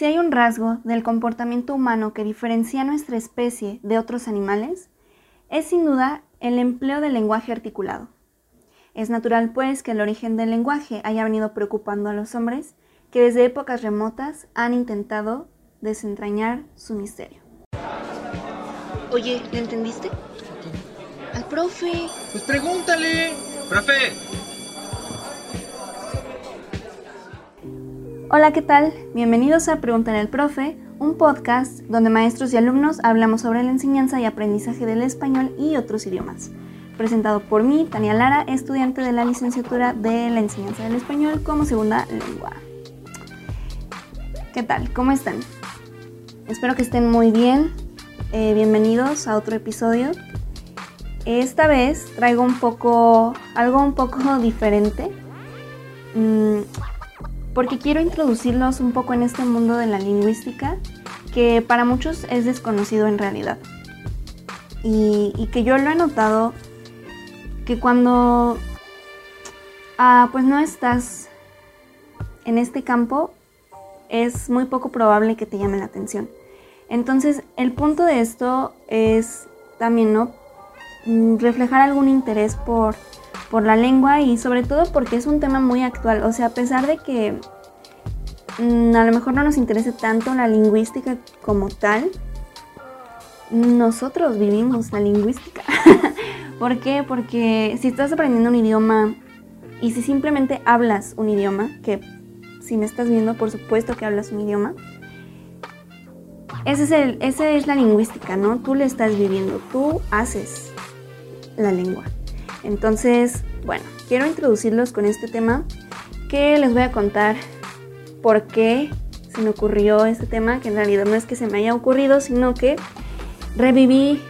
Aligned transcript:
Si 0.00 0.06
hay 0.06 0.16
un 0.16 0.32
rasgo 0.32 0.78
del 0.82 1.02
comportamiento 1.02 1.74
humano 1.74 2.14
que 2.14 2.24
diferencia 2.24 2.80
a 2.80 2.84
nuestra 2.84 3.18
especie 3.18 3.80
de 3.82 3.98
otros 3.98 4.28
animales, 4.28 4.88
es 5.50 5.66
sin 5.66 5.84
duda 5.84 6.22
el 6.40 6.58
empleo 6.58 7.02
del 7.02 7.12
lenguaje 7.12 7.52
articulado. 7.52 8.08
Es 8.94 9.10
natural, 9.10 9.52
pues, 9.52 9.82
que 9.82 9.90
el 9.90 10.00
origen 10.00 10.38
del 10.38 10.48
lenguaje 10.48 11.02
haya 11.04 11.22
venido 11.22 11.52
preocupando 11.52 12.08
a 12.08 12.14
los 12.14 12.34
hombres 12.34 12.76
que 13.10 13.20
desde 13.20 13.44
épocas 13.44 13.82
remotas 13.82 14.48
han 14.54 14.72
intentado 14.72 15.48
desentrañar 15.82 16.62
su 16.76 16.94
misterio. 16.94 17.42
Oye, 19.12 19.42
¿le 19.52 19.58
entendiste? 19.58 20.08
Al 21.34 21.44
profe. 21.44 22.08
Pues 22.32 22.44
pregúntale. 22.44 23.32
Profe. 23.68 24.39
Hola, 28.32 28.52
¿qué 28.52 28.62
tal? 28.62 28.94
Bienvenidos 29.12 29.68
a 29.68 29.80
Pregúntale 29.80 30.20
al 30.20 30.28
profe, 30.28 30.76
un 31.00 31.18
podcast 31.18 31.80
donde 31.88 32.10
maestros 32.10 32.52
y 32.52 32.56
alumnos 32.56 33.00
hablamos 33.02 33.40
sobre 33.40 33.64
la 33.64 33.72
enseñanza 33.72 34.20
y 34.20 34.24
aprendizaje 34.24 34.86
del 34.86 35.02
español 35.02 35.52
y 35.58 35.74
otros 35.74 36.06
idiomas. 36.06 36.52
Presentado 36.96 37.40
por 37.40 37.64
mí, 37.64 37.88
Tania 37.90 38.14
Lara, 38.14 38.42
estudiante 38.42 39.00
de 39.02 39.10
la 39.10 39.24
licenciatura 39.24 39.94
de 39.94 40.30
la 40.30 40.38
enseñanza 40.38 40.84
del 40.84 40.94
español 40.94 41.42
como 41.42 41.64
segunda 41.64 42.06
lengua. 42.06 42.52
¿Qué 44.54 44.62
tal? 44.62 44.92
¿Cómo 44.92 45.10
están? 45.10 45.40
Espero 46.46 46.76
que 46.76 46.82
estén 46.82 47.10
muy 47.10 47.32
bien. 47.32 47.72
Eh, 48.30 48.54
bienvenidos 48.54 49.26
a 49.26 49.36
otro 49.36 49.56
episodio. 49.56 50.12
Esta 51.24 51.66
vez 51.66 52.06
traigo 52.14 52.44
un 52.44 52.60
poco, 52.60 53.34
algo 53.56 53.82
un 53.82 53.94
poco 53.94 54.38
diferente. 54.40 55.10
Mm, 56.14 56.60
porque 57.54 57.78
quiero 57.78 58.00
introducirlos 58.00 58.80
un 58.80 58.92
poco 58.92 59.14
en 59.14 59.22
este 59.22 59.44
mundo 59.44 59.76
de 59.76 59.86
la 59.86 59.98
lingüística 59.98 60.76
que 61.32 61.62
para 61.62 61.84
muchos 61.84 62.24
es 62.30 62.44
desconocido 62.44 63.06
en 63.06 63.18
realidad. 63.18 63.58
Y, 64.82 65.48
que 65.52 65.62
yo 65.62 65.76
lo 65.76 65.90
he 65.90 65.94
notado 65.94 66.54
que 67.66 67.78
cuando 67.78 68.56
ah, 69.98 70.28
pues 70.32 70.44
no 70.44 70.58
estás 70.58 71.28
en 72.44 72.56
este 72.56 72.82
campo 72.82 73.32
es 74.08 74.48
muy 74.48 74.64
poco 74.64 74.88
probable 74.88 75.36
que 75.36 75.46
te 75.46 75.58
llame 75.58 75.78
la 75.78 75.84
atención. 75.84 76.28
Entonces 76.88 77.42
el 77.56 77.72
punto 77.72 78.04
de 78.04 78.20
esto 78.20 78.72
es 78.88 79.46
también 79.78 80.12
¿no? 80.12 80.32
Mm, 81.06 81.38
reflejar 81.38 81.80
algún 81.80 82.08
interés 82.08 82.56
por 82.56 82.96
por 83.50 83.64
la 83.64 83.76
lengua 83.76 84.20
y 84.20 84.38
sobre 84.38 84.62
todo 84.62 84.90
porque 84.92 85.16
es 85.16 85.26
un 85.26 85.40
tema 85.40 85.60
muy 85.60 85.82
actual. 85.82 86.22
O 86.22 86.32
sea, 86.32 86.46
a 86.46 86.50
pesar 86.50 86.86
de 86.86 86.98
que 86.98 87.38
mm, 88.58 88.94
a 88.94 89.04
lo 89.04 89.12
mejor 89.12 89.34
no 89.34 89.42
nos 89.42 89.56
interese 89.56 89.92
tanto 89.92 90.34
la 90.34 90.46
lingüística 90.46 91.16
como 91.42 91.68
tal, 91.68 92.10
nosotros 93.50 94.38
vivimos 94.38 94.92
la 94.92 95.00
lingüística. 95.00 95.62
¿Por 96.58 96.78
qué? 96.78 97.04
Porque 97.06 97.76
si 97.80 97.88
estás 97.88 98.12
aprendiendo 98.12 98.50
un 98.50 98.56
idioma 98.56 99.14
y 99.80 99.92
si 99.92 100.02
simplemente 100.02 100.62
hablas 100.64 101.14
un 101.16 101.28
idioma, 101.28 101.70
que 101.82 102.00
si 102.60 102.76
me 102.76 102.86
estás 102.86 103.08
viendo, 103.08 103.34
por 103.34 103.50
supuesto 103.50 103.96
que 103.96 104.04
hablas 104.04 104.30
un 104.30 104.40
idioma, 104.40 104.74
ese 106.66 106.84
es 106.84 106.90
el, 106.90 107.18
esa 107.20 107.50
es 107.50 107.66
la 107.66 107.74
lingüística, 107.74 108.36
¿no? 108.36 108.58
Tú 108.58 108.74
le 108.74 108.84
estás 108.84 109.16
viviendo, 109.16 109.60
tú 109.72 110.00
haces 110.10 110.72
la 111.56 111.72
lengua. 111.72 112.04
Entonces, 112.62 113.42
bueno, 113.64 113.84
quiero 114.08 114.26
introducirlos 114.26 114.92
con 114.92 115.04
este 115.04 115.28
tema 115.28 115.64
que 116.28 116.58
les 116.58 116.72
voy 116.72 116.82
a 116.82 116.92
contar 116.92 117.36
por 118.22 118.46
qué 118.46 118.90
se 119.34 119.40
me 119.40 119.50
ocurrió 119.50 120.04
este 120.04 120.26
tema, 120.26 120.60
que 120.60 120.68
en 120.68 120.74
realidad 120.74 121.04
no 121.04 121.14
es 121.14 121.24
que 121.24 121.36
se 121.36 121.46
me 121.46 121.58
haya 121.58 121.74
ocurrido, 121.74 122.20
sino 122.20 122.54
que 122.54 122.76
reviví 123.56 124.20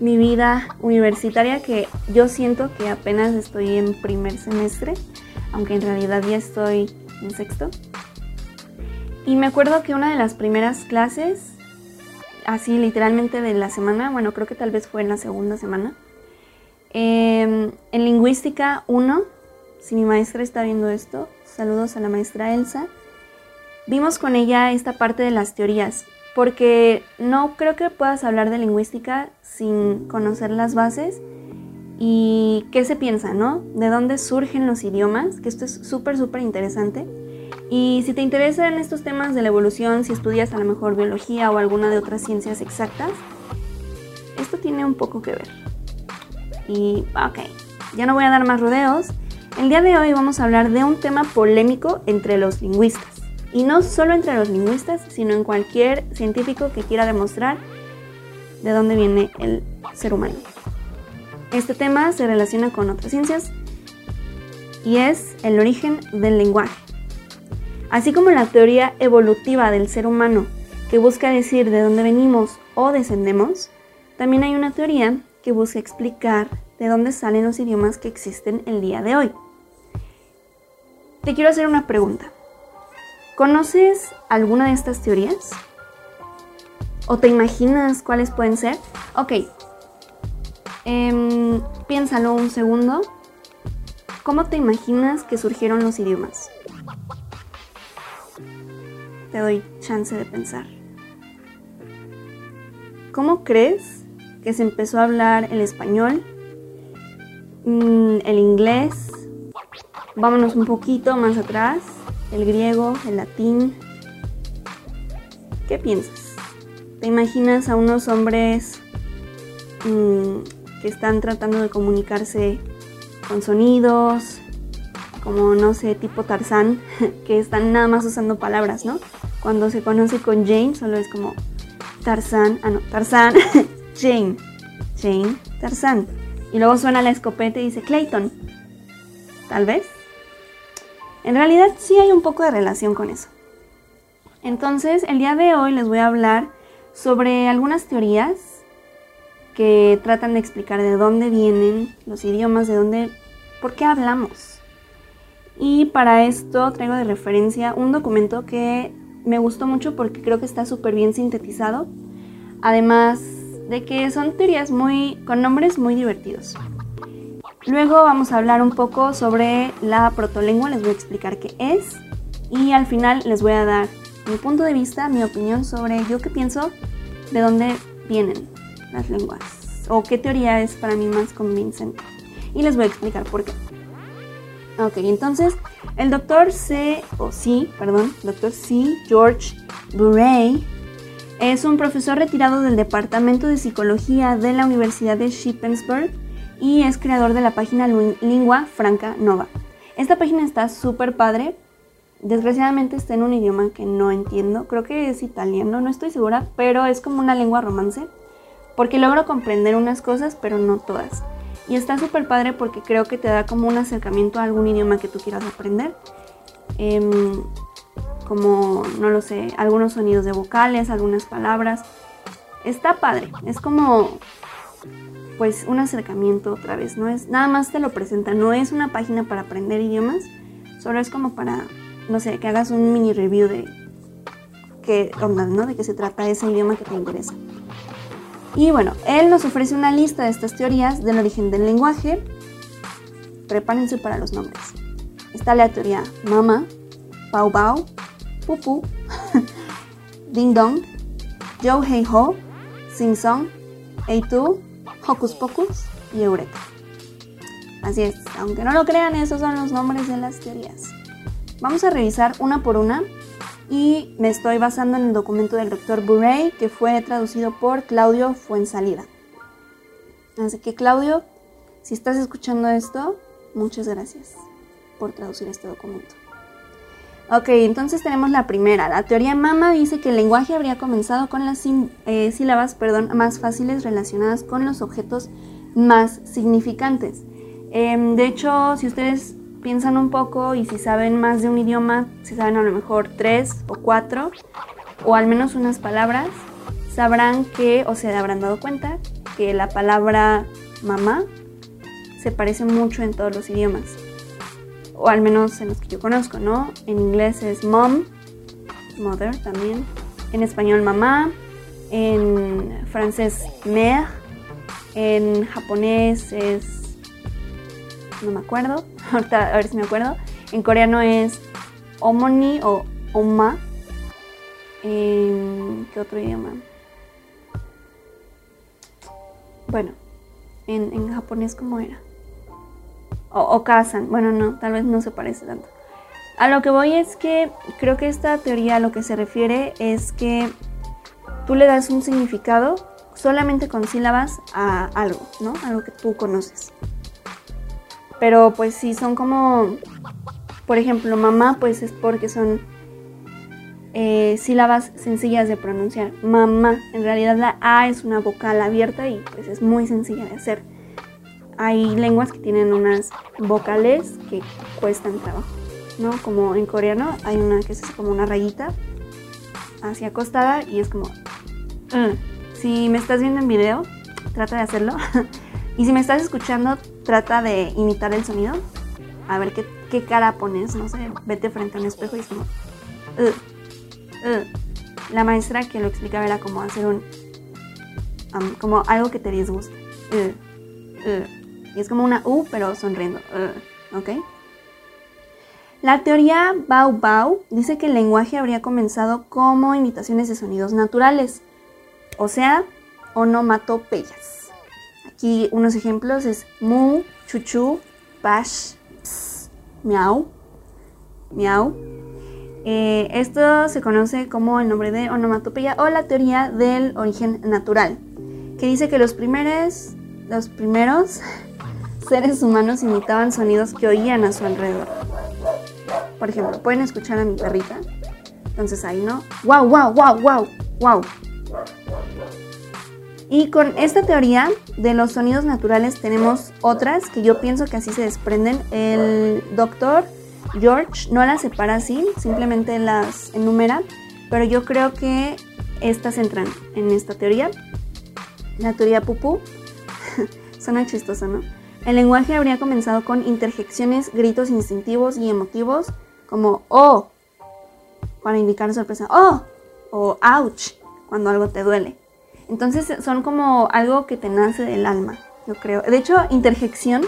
mi 0.00 0.16
vida 0.16 0.76
universitaria 0.80 1.60
que 1.60 1.88
yo 2.12 2.28
siento 2.28 2.70
que 2.76 2.88
apenas 2.88 3.34
estoy 3.34 3.76
en 3.76 3.94
primer 3.94 4.38
semestre, 4.38 4.94
aunque 5.52 5.74
en 5.74 5.82
realidad 5.82 6.22
ya 6.22 6.36
estoy 6.36 6.90
en 7.22 7.30
sexto. 7.30 7.70
Y 9.26 9.36
me 9.36 9.46
acuerdo 9.46 9.82
que 9.82 9.94
una 9.94 10.10
de 10.10 10.16
las 10.16 10.34
primeras 10.34 10.84
clases, 10.84 11.52
así 12.46 12.78
literalmente 12.78 13.40
de 13.40 13.54
la 13.54 13.70
semana, 13.70 14.10
bueno, 14.10 14.32
creo 14.32 14.46
que 14.46 14.54
tal 14.54 14.70
vez 14.70 14.86
fue 14.86 15.02
en 15.02 15.08
la 15.08 15.16
segunda 15.16 15.56
semana, 15.56 15.94
Em, 16.90 17.72
en 17.92 18.04
lingüística 18.04 18.84
1, 18.86 19.22
si 19.80 19.94
mi 19.94 20.04
maestra 20.04 20.42
está 20.42 20.62
viendo 20.62 20.88
esto, 20.88 21.28
saludos 21.44 21.96
a 21.96 22.00
la 22.00 22.08
maestra 22.08 22.54
Elsa, 22.54 22.86
vimos 23.86 24.18
con 24.18 24.36
ella 24.36 24.72
esta 24.72 24.94
parte 24.94 25.22
de 25.22 25.30
las 25.30 25.54
teorías, 25.54 26.06
porque 26.34 27.02
no 27.18 27.56
creo 27.56 27.76
que 27.76 27.90
puedas 27.90 28.24
hablar 28.24 28.48
de 28.48 28.58
lingüística 28.58 29.28
sin 29.42 30.08
conocer 30.08 30.50
las 30.50 30.74
bases 30.74 31.20
y 31.98 32.66
qué 32.70 32.84
se 32.84 32.96
piensa, 32.96 33.34
¿no? 33.34 33.62
De 33.74 33.88
dónde 33.88 34.16
surgen 34.16 34.66
los 34.66 34.82
idiomas, 34.82 35.40
que 35.40 35.48
esto 35.48 35.66
es 35.66 35.74
súper, 35.74 36.16
súper 36.16 36.40
interesante. 36.40 37.04
Y 37.70 38.02
si 38.06 38.14
te 38.14 38.22
interesan 38.22 38.74
estos 38.78 39.02
temas 39.02 39.34
de 39.34 39.42
la 39.42 39.48
evolución, 39.48 40.04
si 40.04 40.12
estudias 40.14 40.54
a 40.54 40.58
lo 40.58 40.64
mejor 40.64 40.96
biología 40.96 41.50
o 41.50 41.58
alguna 41.58 41.90
de 41.90 41.98
otras 41.98 42.22
ciencias 42.22 42.62
exactas, 42.62 43.10
esto 44.40 44.56
tiene 44.56 44.86
un 44.86 44.94
poco 44.94 45.20
que 45.20 45.32
ver. 45.32 45.67
Y 46.68 47.04
ok, 47.14 47.38
ya 47.96 48.06
no 48.06 48.14
voy 48.14 48.24
a 48.24 48.30
dar 48.30 48.46
más 48.46 48.60
rodeos. 48.60 49.08
El 49.58 49.70
día 49.70 49.80
de 49.80 49.96
hoy 49.96 50.12
vamos 50.12 50.38
a 50.38 50.44
hablar 50.44 50.70
de 50.70 50.84
un 50.84 51.00
tema 51.00 51.24
polémico 51.24 52.02
entre 52.06 52.36
los 52.36 52.60
lingüistas. 52.62 53.22
Y 53.52 53.62
no 53.64 53.82
solo 53.82 54.12
entre 54.12 54.34
los 54.34 54.50
lingüistas, 54.50 55.00
sino 55.08 55.32
en 55.34 55.42
cualquier 55.42 56.04
científico 56.14 56.70
que 56.74 56.82
quiera 56.82 57.06
demostrar 57.06 57.56
de 58.62 58.70
dónde 58.70 58.94
viene 58.94 59.30
el 59.38 59.62
ser 59.94 60.12
humano. 60.12 60.34
Este 61.52 61.74
tema 61.74 62.12
se 62.12 62.26
relaciona 62.26 62.70
con 62.70 62.90
otras 62.90 63.10
ciencias 63.10 63.50
y 64.84 64.98
es 64.98 65.34
el 65.42 65.58
origen 65.58 65.98
del 66.12 66.36
lenguaje. 66.36 66.76
Así 67.90 68.12
como 68.12 68.30
la 68.30 68.44
teoría 68.44 68.92
evolutiva 68.98 69.70
del 69.70 69.88
ser 69.88 70.06
humano 70.06 70.46
que 70.90 70.98
busca 70.98 71.30
decir 71.30 71.70
de 71.70 71.80
dónde 71.80 72.02
venimos 72.02 72.58
o 72.74 72.92
descendemos, 72.92 73.70
también 74.18 74.42
hay 74.44 74.54
una 74.54 74.72
teoría 74.72 75.16
que 75.48 75.52
busca 75.52 75.78
explicar 75.78 76.46
de 76.78 76.88
dónde 76.88 77.10
salen 77.10 77.42
los 77.42 77.58
idiomas 77.58 77.96
que 77.96 78.08
existen 78.08 78.62
el 78.66 78.82
día 78.82 79.00
de 79.00 79.16
hoy. 79.16 79.32
Te 81.22 81.34
quiero 81.34 81.48
hacer 81.48 81.66
una 81.66 81.86
pregunta. 81.86 82.30
¿Conoces 83.34 84.10
alguna 84.28 84.66
de 84.66 84.74
estas 84.74 85.00
teorías? 85.00 85.52
¿O 87.06 87.16
te 87.16 87.28
imaginas 87.28 88.02
cuáles 88.02 88.30
pueden 88.30 88.58
ser? 88.58 88.76
Ok, 89.16 89.32
em, 90.84 91.62
piénsalo 91.86 92.34
un 92.34 92.50
segundo. 92.50 93.00
¿Cómo 94.24 94.50
te 94.50 94.58
imaginas 94.58 95.24
que 95.24 95.38
surgieron 95.38 95.82
los 95.82 95.98
idiomas? 95.98 96.50
Te 99.32 99.38
doy 99.38 99.64
chance 99.80 100.14
de 100.14 100.26
pensar. 100.26 100.66
¿Cómo 103.12 103.44
crees 103.44 103.97
que 104.48 104.54
se 104.54 104.62
empezó 104.62 104.98
a 104.98 105.04
hablar 105.04 105.52
el 105.52 105.60
español, 105.60 106.22
mm, 107.66 108.20
el 108.24 108.38
inglés, 108.38 109.12
vámonos 110.16 110.56
un 110.56 110.64
poquito 110.64 111.18
más 111.18 111.36
atrás, 111.36 111.80
el 112.32 112.46
griego, 112.46 112.94
el 113.06 113.18
latín. 113.18 113.74
¿Qué 115.68 115.78
piensas? 115.78 116.34
¿Te 116.98 117.08
imaginas 117.08 117.68
a 117.68 117.76
unos 117.76 118.08
hombres 118.08 118.80
mm, 119.84 120.80
que 120.80 120.88
están 120.88 121.20
tratando 121.20 121.60
de 121.60 121.68
comunicarse 121.68 122.58
con 123.28 123.42
sonidos, 123.42 124.38
como 125.22 125.54
no 125.56 125.74
sé, 125.74 125.94
tipo 125.94 126.22
Tarzán, 126.22 126.80
que 127.26 127.38
están 127.38 127.74
nada 127.74 127.86
más 127.86 128.02
usando 128.06 128.38
palabras, 128.38 128.86
¿no? 128.86 128.98
Cuando 129.42 129.68
se 129.68 129.82
conoce 129.82 130.22
con 130.22 130.46
James 130.46 130.78
solo 130.78 130.96
es 130.96 131.06
como 131.10 131.34
Tarzán, 132.02 132.60
ah 132.62 132.70
no, 132.70 132.80
Tarzán, 132.90 133.34
Jane, 134.00 134.36
Jane, 135.00 135.36
Tarzán. 135.60 136.06
Y 136.52 136.58
luego 136.58 136.76
suena 136.76 137.02
la 137.02 137.10
escopeta 137.10 137.60
y 137.60 137.64
dice 137.64 137.82
Clayton. 137.82 138.32
Tal 139.48 139.66
vez. 139.66 139.86
En 141.24 141.34
realidad 141.34 141.68
sí 141.78 141.96
hay 141.96 142.12
un 142.12 142.22
poco 142.22 142.42
de 142.42 142.50
relación 142.50 142.94
con 142.94 143.10
eso. 143.10 143.28
Entonces, 144.42 145.04
el 145.08 145.18
día 145.18 145.34
de 145.34 145.54
hoy 145.54 145.72
les 145.72 145.88
voy 145.88 145.98
a 145.98 146.06
hablar 146.06 146.48
sobre 146.94 147.48
algunas 147.48 147.84
teorías 147.84 148.62
que 149.54 149.98
tratan 150.04 150.34
de 150.34 150.38
explicar 150.38 150.80
de 150.80 150.96
dónde 150.96 151.30
vienen 151.30 151.94
los 152.06 152.24
idiomas, 152.24 152.68
de 152.68 152.76
dónde, 152.76 153.10
por 153.60 153.74
qué 153.74 153.84
hablamos. 153.84 154.60
Y 155.58 155.86
para 155.86 156.24
esto 156.24 156.72
traigo 156.72 156.94
de 156.94 157.04
referencia 157.04 157.74
un 157.74 157.90
documento 157.90 158.46
que 158.46 158.92
me 159.24 159.38
gustó 159.38 159.66
mucho 159.66 159.96
porque 159.96 160.22
creo 160.22 160.38
que 160.38 160.46
está 160.46 160.64
súper 160.64 160.94
bien 160.94 161.12
sintetizado. 161.12 161.88
Además, 162.62 163.20
de 163.68 163.84
que 163.84 164.10
son 164.10 164.36
teorías 164.36 164.70
muy 164.70 165.16
con 165.26 165.42
nombres 165.42 165.78
muy 165.78 165.94
divertidos. 165.94 166.54
Luego 167.66 167.94
vamos 167.96 168.32
a 168.32 168.38
hablar 168.38 168.62
un 168.62 168.70
poco 168.70 169.12
sobre 169.12 169.72
la 169.82 170.10
protolengua, 170.10 170.70
les 170.70 170.80
voy 170.80 170.90
a 170.90 170.92
explicar 170.92 171.38
qué 171.38 171.54
es 171.58 171.96
y 172.50 172.72
al 172.72 172.86
final 172.86 173.22
les 173.26 173.42
voy 173.42 173.52
a 173.52 173.64
dar 173.64 173.88
mi 174.28 174.36
punto 174.36 174.62
de 174.62 174.72
vista, 174.72 175.08
mi 175.08 175.22
opinión 175.22 175.64
sobre 175.64 176.02
yo 176.06 176.18
qué 176.18 176.30
pienso 176.30 176.70
de 177.30 177.40
dónde 177.40 177.76
vienen 178.08 178.48
las 178.92 179.10
lenguas 179.10 179.86
o 179.88 180.02
qué 180.02 180.16
teoría 180.16 180.62
es 180.62 180.74
para 180.74 180.96
mí 180.96 181.06
más 181.06 181.32
convincente. 181.32 182.02
Y 182.54 182.62
les 182.62 182.76
voy 182.76 182.84
a 182.84 182.88
explicar 182.88 183.24
por 183.24 183.44
qué. 183.44 183.52
Ok, 184.78 184.96
entonces 184.98 185.56
el 185.96 186.10
doctor 186.10 186.52
C, 186.52 187.02
o 187.18 187.32
C, 187.32 187.68
perdón, 187.78 188.14
doctor 188.22 188.52
C. 188.52 188.94
George 189.08 189.56
Buray 189.94 190.64
es 191.40 191.64
un 191.64 191.76
profesor 191.76 192.18
retirado 192.18 192.62
del 192.62 192.74
Departamento 192.74 193.46
de 193.46 193.58
Psicología 193.58 194.36
de 194.36 194.52
la 194.52 194.66
Universidad 194.66 195.16
de 195.16 195.28
Shippensburg 195.28 196.10
y 196.60 196.82
es 196.82 196.98
creador 196.98 197.32
de 197.32 197.40
la 197.40 197.52
página 197.52 197.86
Lingua 197.86 198.66
Franca 198.66 199.14
Nova. 199.18 199.46
Esta 199.96 200.16
página 200.16 200.44
está 200.44 200.68
súper 200.68 201.16
padre. 201.16 201.54
Desgraciadamente 202.20 202.96
está 202.96 203.14
en 203.14 203.22
un 203.22 203.34
idioma 203.34 203.70
que 203.72 203.84
no 203.84 204.10
entiendo. 204.10 204.64
Creo 204.64 204.82
que 204.82 205.08
es 205.08 205.22
italiano, 205.22 205.80
no 205.80 205.88
estoy 205.88 206.10
segura, 206.10 206.46
pero 206.56 206.86
es 206.86 207.00
como 207.00 207.20
una 207.20 207.36
lengua 207.36 207.60
romance. 207.60 208.06
Porque 208.76 208.98
logro 208.98 209.24
comprender 209.24 209.76
unas 209.76 210.02
cosas, 210.02 210.36
pero 210.40 210.58
no 210.58 210.78
todas. 210.78 211.22
Y 211.68 211.76
está 211.76 211.98
súper 211.98 212.26
padre 212.26 212.52
porque 212.52 212.80
creo 212.80 213.04
que 213.04 213.18
te 213.18 213.28
da 213.28 213.46
como 213.46 213.68
un 213.68 213.76
acercamiento 213.76 214.40
a 214.40 214.44
algún 214.44 214.66
idioma 214.66 214.98
que 214.98 215.08
tú 215.08 215.20
quieras 215.20 215.44
aprender. 215.44 215.94
Em, 216.78 217.42
como, 218.28 218.84
no 219.00 219.10
lo 219.10 219.22
sé, 219.22 219.48
algunos 219.56 219.94
sonidos 219.94 220.24
de 220.24 220.32
vocales, 220.32 220.90
algunas 220.90 221.24
palabras. 221.24 221.82
Está 222.64 222.94
padre, 223.00 223.32
es 223.46 223.60
como 223.60 224.18
pues 225.38 225.64
un 225.68 225.78
acercamiento 225.78 226.54
otra 226.54 226.74
vez, 226.74 226.96
no 226.96 227.08
es 227.08 227.28
nada 227.28 227.46
más 227.46 227.70
te 227.70 227.78
lo 227.78 227.90
presenta, 227.90 228.34
no 228.34 228.52
es 228.52 228.72
una 228.72 228.88
página 228.92 229.24
para 229.24 229.42
aprender 229.42 229.80
idiomas, 229.80 230.24
solo 230.80 230.98
es 230.98 231.10
como 231.10 231.34
para, 231.34 231.64
no 232.08 232.18
sé, 232.18 232.38
que 232.38 232.48
hagas 232.48 232.72
un 232.72 232.92
mini 232.92 233.12
review 233.12 233.48
de 233.48 233.64
qué 234.82 235.12
onda, 235.22 235.46
¿no? 235.46 235.66
De 235.66 235.76
qué 235.76 235.84
se 235.84 235.94
trata 235.94 236.28
ese 236.28 236.50
idioma 236.50 236.74
que 236.74 236.84
te 236.84 236.94
interesa. 236.94 237.34
Y 238.56 238.72
bueno, 238.72 238.92
él 239.06 239.30
nos 239.30 239.44
ofrece 239.44 239.74
una 239.74 239.92
lista 239.92 240.24
de 240.24 240.30
estas 240.30 240.56
teorías 240.56 241.04
del 241.04 241.18
origen 241.18 241.52
del 241.52 241.64
lenguaje. 241.64 242.24
Prepárense 243.46 243.98
para 243.98 244.18
los 244.18 244.32
nombres. 244.32 244.58
Está 245.32 245.54
la 245.54 245.68
teoría 245.68 246.02
mama, 246.28 246.64
pau 247.30 247.52
pau, 247.52 247.86
pupu, 248.48 248.82
ding 250.32 250.54
dong, 250.54 250.80
yo 251.60 251.82
hey 251.82 252.02
ho, 252.10 252.34
sing 252.90 253.14
song, 253.14 253.46
hey 254.06 254.22
tu, 254.30 254.58
hocus 255.06 255.34
pocus 255.34 255.84
y 256.14 256.22
eureka. 256.22 256.58
Así 257.82 258.02
es, 258.02 258.16
aunque 258.38 258.64
no 258.64 258.72
lo 258.72 258.86
crean, 258.86 259.14
esos 259.14 259.40
son 259.40 259.54
los 259.54 259.70
nombres 259.70 260.08
de 260.08 260.16
las 260.16 260.40
teorías. 260.40 260.84
Vamos 261.60 261.84
a 261.84 261.90
revisar 261.90 262.32
una 262.38 262.62
por 262.62 262.78
una 262.78 263.02
y 263.68 264.16
me 264.18 264.30
estoy 264.30 264.56
basando 264.56 264.96
en 264.96 265.08
el 265.08 265.12
documento 265.12 265.56
del 265.56 265.68
doctor 265.68 266.00
Burray 266.00 266.50
que 266.52 266.70
fue 266.70 267.02
traducido 267.02 267.52
por 267.60 267.82
Claudio 267.82 268.32
Fuensalida. 268.32 269.04
Así 270.38 270.58
que 270.58 270.74
Claudio, 270.74 271.22
si 271.82 271.92
estás 271.92 272.16
escuchando 272.16 272.68
esto, 272.68 273.16
muchas 273.54 273.88
gracias 273.88 274.36
por 274.98 275.12
traducir 275.12 275.48
este 275.48 275.68
documento. 275.68 276.14
Ok, 277.30 277.50
entonces 277.50 278.02
tenemos 278.02 278.30
la 278.30 278.46
primera. 278.46 278.88
La 278.88 279.02
teoría 279.02 279.34
Mama 279.34 279.72
dice 279.72 280.00
que 280.00 280.08
el 280.08 280.16
lenguaje 280.16 280.54
habría 280.54 280.78
comenzado 280.78 281.28
con 281.28 281.44
las 281.44 281.62
eh, 282.06 282.32
sílabas 282.32 282.74
perdón, 282.74 283.10
más 283.14 283.38
fáciles 283.38 283.84
relacionadas 283.84 284.42
con 284.42 284.64
los 284.64 284.80
objetos 284.80 285.28
más 285.74 286.22
significantes. 286.24 287.24
Em, 287.70 288.16
de 288.16 288.24
hecho, 288.24 288.78
si 288.78 288.86
ustedes 288.86 289.34
piensan 289.62 289.98
un 289.98 290.08
poco 290.08 290.54
y 290.54 290.64
si 290.64 290.78
saben 290.78 291.20
más 291.20 291.42
de 291.42 291.50
un 291.50 291.58
idioma, 291.58 292.06
si 292.22 292.34
saben 292.34 292.56
a 292.56 292.62
lo 292.62 292.72
mejor 292.72 293.10
tres 293.14 293.56
o 293.68 293.74
cuatro, 293.74 294.30
o 295.04 295.14
al 295.14 295.26
menos 295.26 295.54
unas 295.54 295.78
palabras, 295.78 296.28
sabrán 296.94 297.44
que, 297.44 297.84
o 297.86 297.94
se 297.94 298.10
habrán 298.10 298.40
dado 298.40 298.58
cuenta, 298.58 298.96
que 299.36 299.52
la 299.52 299.68
palabra 299.68 300.46
mamá 300.82 301.24
se 302.22 302.32
parece 302.32 302.64
mucho 302.64 303.02
en 303.02 303.12
todos 303.12 303.36
los 303.36 303.50
idiomas 303.50 304.07
o 304.98 305.08
al 305.08 305.20
menos 305.20 305.60
en 305.60 305.68
los 305.68 305.78
que 305.78 305.88
yo 305.88 306.00
conozco, 306.00 306.38
¿no? 306.38 306.72
En 306.86 306.98
inglés 306.98 307.42
es 307.42 307.64
mom, 307.64 308.04
mother 308.98 309.40
también, 309.42 309.84
en 310.32 310.42
español 310.42 310.82
mamá, 310.82 311.30
en 311.90 312.84
francés 312.90 313.46
mère, 313.64 314.06
en 314.94 315.46
japonés 315.46 316.32
es, 316.32 316.98
no 318.22 318.32
me 318.32 318.40
acuerdo, 318.40 318.84
ahorita 319.12 319.54
a 319.54 319.56
ver 319.56 319.68
si 319.68 319.76
me 319.76 319.84
acuerdo, 319.84 320.16
en 320.50 320.62
coreano 320.62 321.00
es 321.00 321.40
omoni 322.00 322.60
o 322.62 322.84
oma, 323.12 323.56
en 324.82 325.88
qué 325.94 326.00
otro 326.00 326.18
idioma. 326.18 326.54
Bueno, 329.68 329.92
en, 330.66 330.92
en 330.92 331.14
japonés 331.14 331.54
cómo 331.54 331.78
era 331.78 332.00
o, 333.30 333.40
o 333.40 333.64
casan. 333.64 334.08
Bueno, 334.10 334.32
no, 334.32 334.58
tal 334.58 334.72
vez 334.72 334.84
no 334.84 335.00
se 335.00 335.10
parece 335.10 335.46
tanto. 335.46 335.66
A 336.38 336.48
lo 336.48 336.62
que 336.62 336.70
voy 336.70 336.92
es 336.92 337.16
que 337.16 337.50
creo 337.80 337.96
que 337.96 338.08
esta 338.08 338.38
teoría 338.38 338.76
a 338.76 338.80
lo 338.80 338.92
que 338.92 339.02
se 339.02 339.16
refiere 339.16 339.74
es 339.80 340.12
que 340.12 340.48
tú 341.46 341.56
le 341.56 341.66
das 341.66 341.90
un 341.90 342.02
significado 342.02 342.76
solamente 343.14 343.66
con 343.66 343.86
sílabas 343.88 344.38
a 344.54 344.90
algo, 344.94 345.20
¿no? 345.40 345.54
Algo 345.64 345.82
que 345.82 345.90
tú 345.90 346.14
conoces. 346.14 346.72
Pero 348.20 348.52
pues 348.54 348.74
si 348.74 348.94
son 348.94 349.14
como, 349.14 349.76
por 350.66 350.78
ejemplo, 350.78 351.16
mamá, 351.16 351.56
pues 351.58 351.82
es 351.82 351.90
porque 351.90 352.28
son 352.28 352.60
eh, 353.94 354.36
sílabas 354.38 354.92
sencillas 354.94 355.48
de 355.48 355.56
pronunciar. 355.56 356.12
Mamá, 356.22 356.78
en 356.92 357.02
realidad 357.02 357.36
la 357.36 357.56
A 357.60 357.88
es 357.88 358.04
una 358.04 358.20
vocal 358.20 358.60
abierta 358.60 359.08
y 359.08 359.24
pues 359.34 359.48
es 359.48 359.60
muy 359.60 359.86
sencilla 359.86 360.24
de 360.24 360.36
hacer 360.36 360.62
hay 361.58 361.96
lenguas 361.96 362.32
que 362.32 362.38
tienen 362.38 362.72
unas 362.72 363.10
vocales 363.38 364.14
que 364.30 364.40
cuestan 364.80 365.18
trabajo, 365.18 365.48
¿no? 365.98 366.10
Como 366.22 366.54
en 366.54 366.66
coreano 366.66 367.16
hay 367.24 367.36
una 367.36 367.60
que 367.60 367.72
es 367.72 367.82
como 367.96 368.10
una 368.10 368.26
rayita 368.26 368.72
hacia 369.82 370.08
acostada 370.08 370.62
y 370.62 370.80
es 370.80 370.88
como... 370.88 371.06
Uh". 371.06 372.14
Si 372.54 372.88
me 372.88 372.98
estás 372.98 373.20
viendo 373.20 373.40
en 373.40 373.48
video, 373.48 373.82
trata 374.34 374.56
de 374.56 374.62
hacerlo. 374.62 374.96
y 375.76 375.84
si 375.84 375.92
me 375.92 376.00
estás 376.00 376.22
escuchando, 376.22 376.76
trata 377.04 377.42
de 377.42 377.72
imitar 377.76 378.14
el 378.14 378.24
sonido. 378.24 378.54
A 379.28 379.38
ver 379.38 379.52
qué, 379.52 380.04
cara 380.04 380.36
pones, 380.38 380.74
no 380.74 380.88
sé, 380.88 381.10
vete 381.26 381.50
frente 381.50 381.76
a 381.76 381.80
un 381.80 381.86
espejo 381.86 382.16
y 382.16 382.20
es 382.20 382.26
como... 382.26 382.42
Uh". 382.42 383.34
La 385.12 385.24
maestra 385.24 385.66
que 385.68 385.80
lo 385.80 385.88
explicaba 385.88 386.24
era 386.24 386.38
como 386.38 386.62
hacer 386.62 386.86
un... 386.86 387.02
como 388.58 388.82
algo 388.86 389.10
que 389.10 389.18
te 389.18 389.30
disgusta. 389.30 389.74
Es 391.80 391.88
como 391.88 392.04
una 392.04 392.22
U, 392.24 392.46
pero 392.50 392.74
sonriendo. 392.74 393.20
¿Ok? 393.96 394.10
La 395.80 396.02
teoría 396.02 396.56
Bau 396.66 396.98
Bau 396.98 397.44
dice 397.50 397.78
que 397.78 397.86
el 397.86 397.94
lenguaje 397.94 398.36
habría 398.36 398.60
comenzado 398.60 399.26
como 399.28 399.76
imitaciones 399.76 400.28
de 400.28 400.34
sonidos 400.34 400.72
naturales, 400.72 401.40
o 402.16 402.26
sea, 402.26 402.64
onomatopeyas. 403.14 404.48
Aquí 405.06 405.48
unos 405.52 405.76
ejemplos 405.76 406.24
es 406.24 406.46
mu, 406.60 407.02
chuchu, 407.28 407.78
bash, 408.24 408.74
ps, 409.02 409.50
miau, 409.84 410.26
miau. 411.30 411.76
Eh, 412.64 413.08
esto 413.12 413.68
se 413.68 413.80
conoce 413.80 414.28
como 414.28 414.58
el 414.58 414.68
nombre 414.68 414.90
de 414.90 415.10
onomatopeya 415.10 415.76
o 415.78 415.88
la 415.88 416.08
teoría 416.08 416.50
del 416.50 416.96
origen 416.98 417.40
natural, 417.44 417.98
que 418.58 418.66
dice 418.66 418.88
que 418.88 418.98
los 418.98 419.14
primeros, 419.14 419.90
los 420.28 420.48
primeros 420.48 421.20
seres 422.08 422.42
humanos 422.42 422.82
imitaban 422.82 423.32
sonidos 423.32 423.74
que 423.74 423.86
oían 423.86 424.24
a 424.24 424.32
su 424.32 424.44
alrededor. 424.44 424.88
Por 426.18 426.30
ejemplo, 426.30 426.62
pueden 426.62 426.80
escuchar 426.80 427.18
a 427.18 427.24
mi 427.24 427.36
perrita. 427.36 427.78
Entonces 428.46 428.84
ahí, 428.84 429.00
¿no? 429.00 429.22
¡Wow, 429.44 429.68
wow, 429.68 429.92
wow, 429.92 430.20
wow, 430.20 430.48
wow! 430.80 431.00
Y 433.30 433.50
con 433.50 433.76
esta 433.76 434.02
teoría 434.02 434.48
de 434.78 434.94
los 434.94 435.12
sonidos 435.12 435.44
naturales 435.44 436.00
tenemos 436.00 436.52
otras 436.62 437.10
que 437.10 437.22
yo 437.22 437.40
pienso 437.40 437.66
que 437.66 437.76
así 437.76 437.92
se 437.92 438.02
desprenden. 438.02 438.60
El 438.70 439.44
doctor 439.54 440.04
George 440.58 441.12
no 441.12 441.24
las 441.24 441.42
separa 441.42 441.74
así, 441.74 442.06
simplemente 442.18 442.78
las 442.78 443.34
enumera, 443.34 443.82
pero 444.30 444.44
yo 444.44 444.64
creo 444.64 444.94
que 444.94 445.36
estas 445.80 446.16
entran 446.16 446.46
en 446.74 446.90
esta 446.90 447.14
teoría. 447.14 447.50
La 448.58 448.72
teoría 448.72 449.02
pupú. 449.02 449.40
Suena 450.58 450.86
chistoso, 450.86 451.28
¿no? 451.28 451.57
El 451.86 451.96
lenguaje 451.96 452.34
habría 452.34 452.58
comenzado 452.58 453.04
con 453.04 453.26
interjecciones, 453.26 454.12
gritos 454.12 454.50
instintivos 454.50 455.16
y 455.16 455.30
emotivos 455.30 455.86
como 456.28 456.62
oh 456.68 457.08
para 458.22 458.38
indicar 458.38 458.72
sorpresa, 458.74 459.06
oh 459.10 459.42
o 459.90 460.18
ouch 460.22 460.72
cuando 461.08 461.30
algo 461.30 461.48
te 461.48 461.62
duele. 461.62 461.96
Entonces 462.48 463.02
son 463.02 463.22
como 463.22 463.68
algo 463.72 464.06
que 464.06 464.16
te 464.16 464.28
nace 464.28 464.64
del 464.64 464.86
alma, 464.86 465.18
yo 465.46 465.54
creo. 465.54 465.82
De 465.82 465.96
hecho, 465.96 466.16
interjección, 466.30 467.02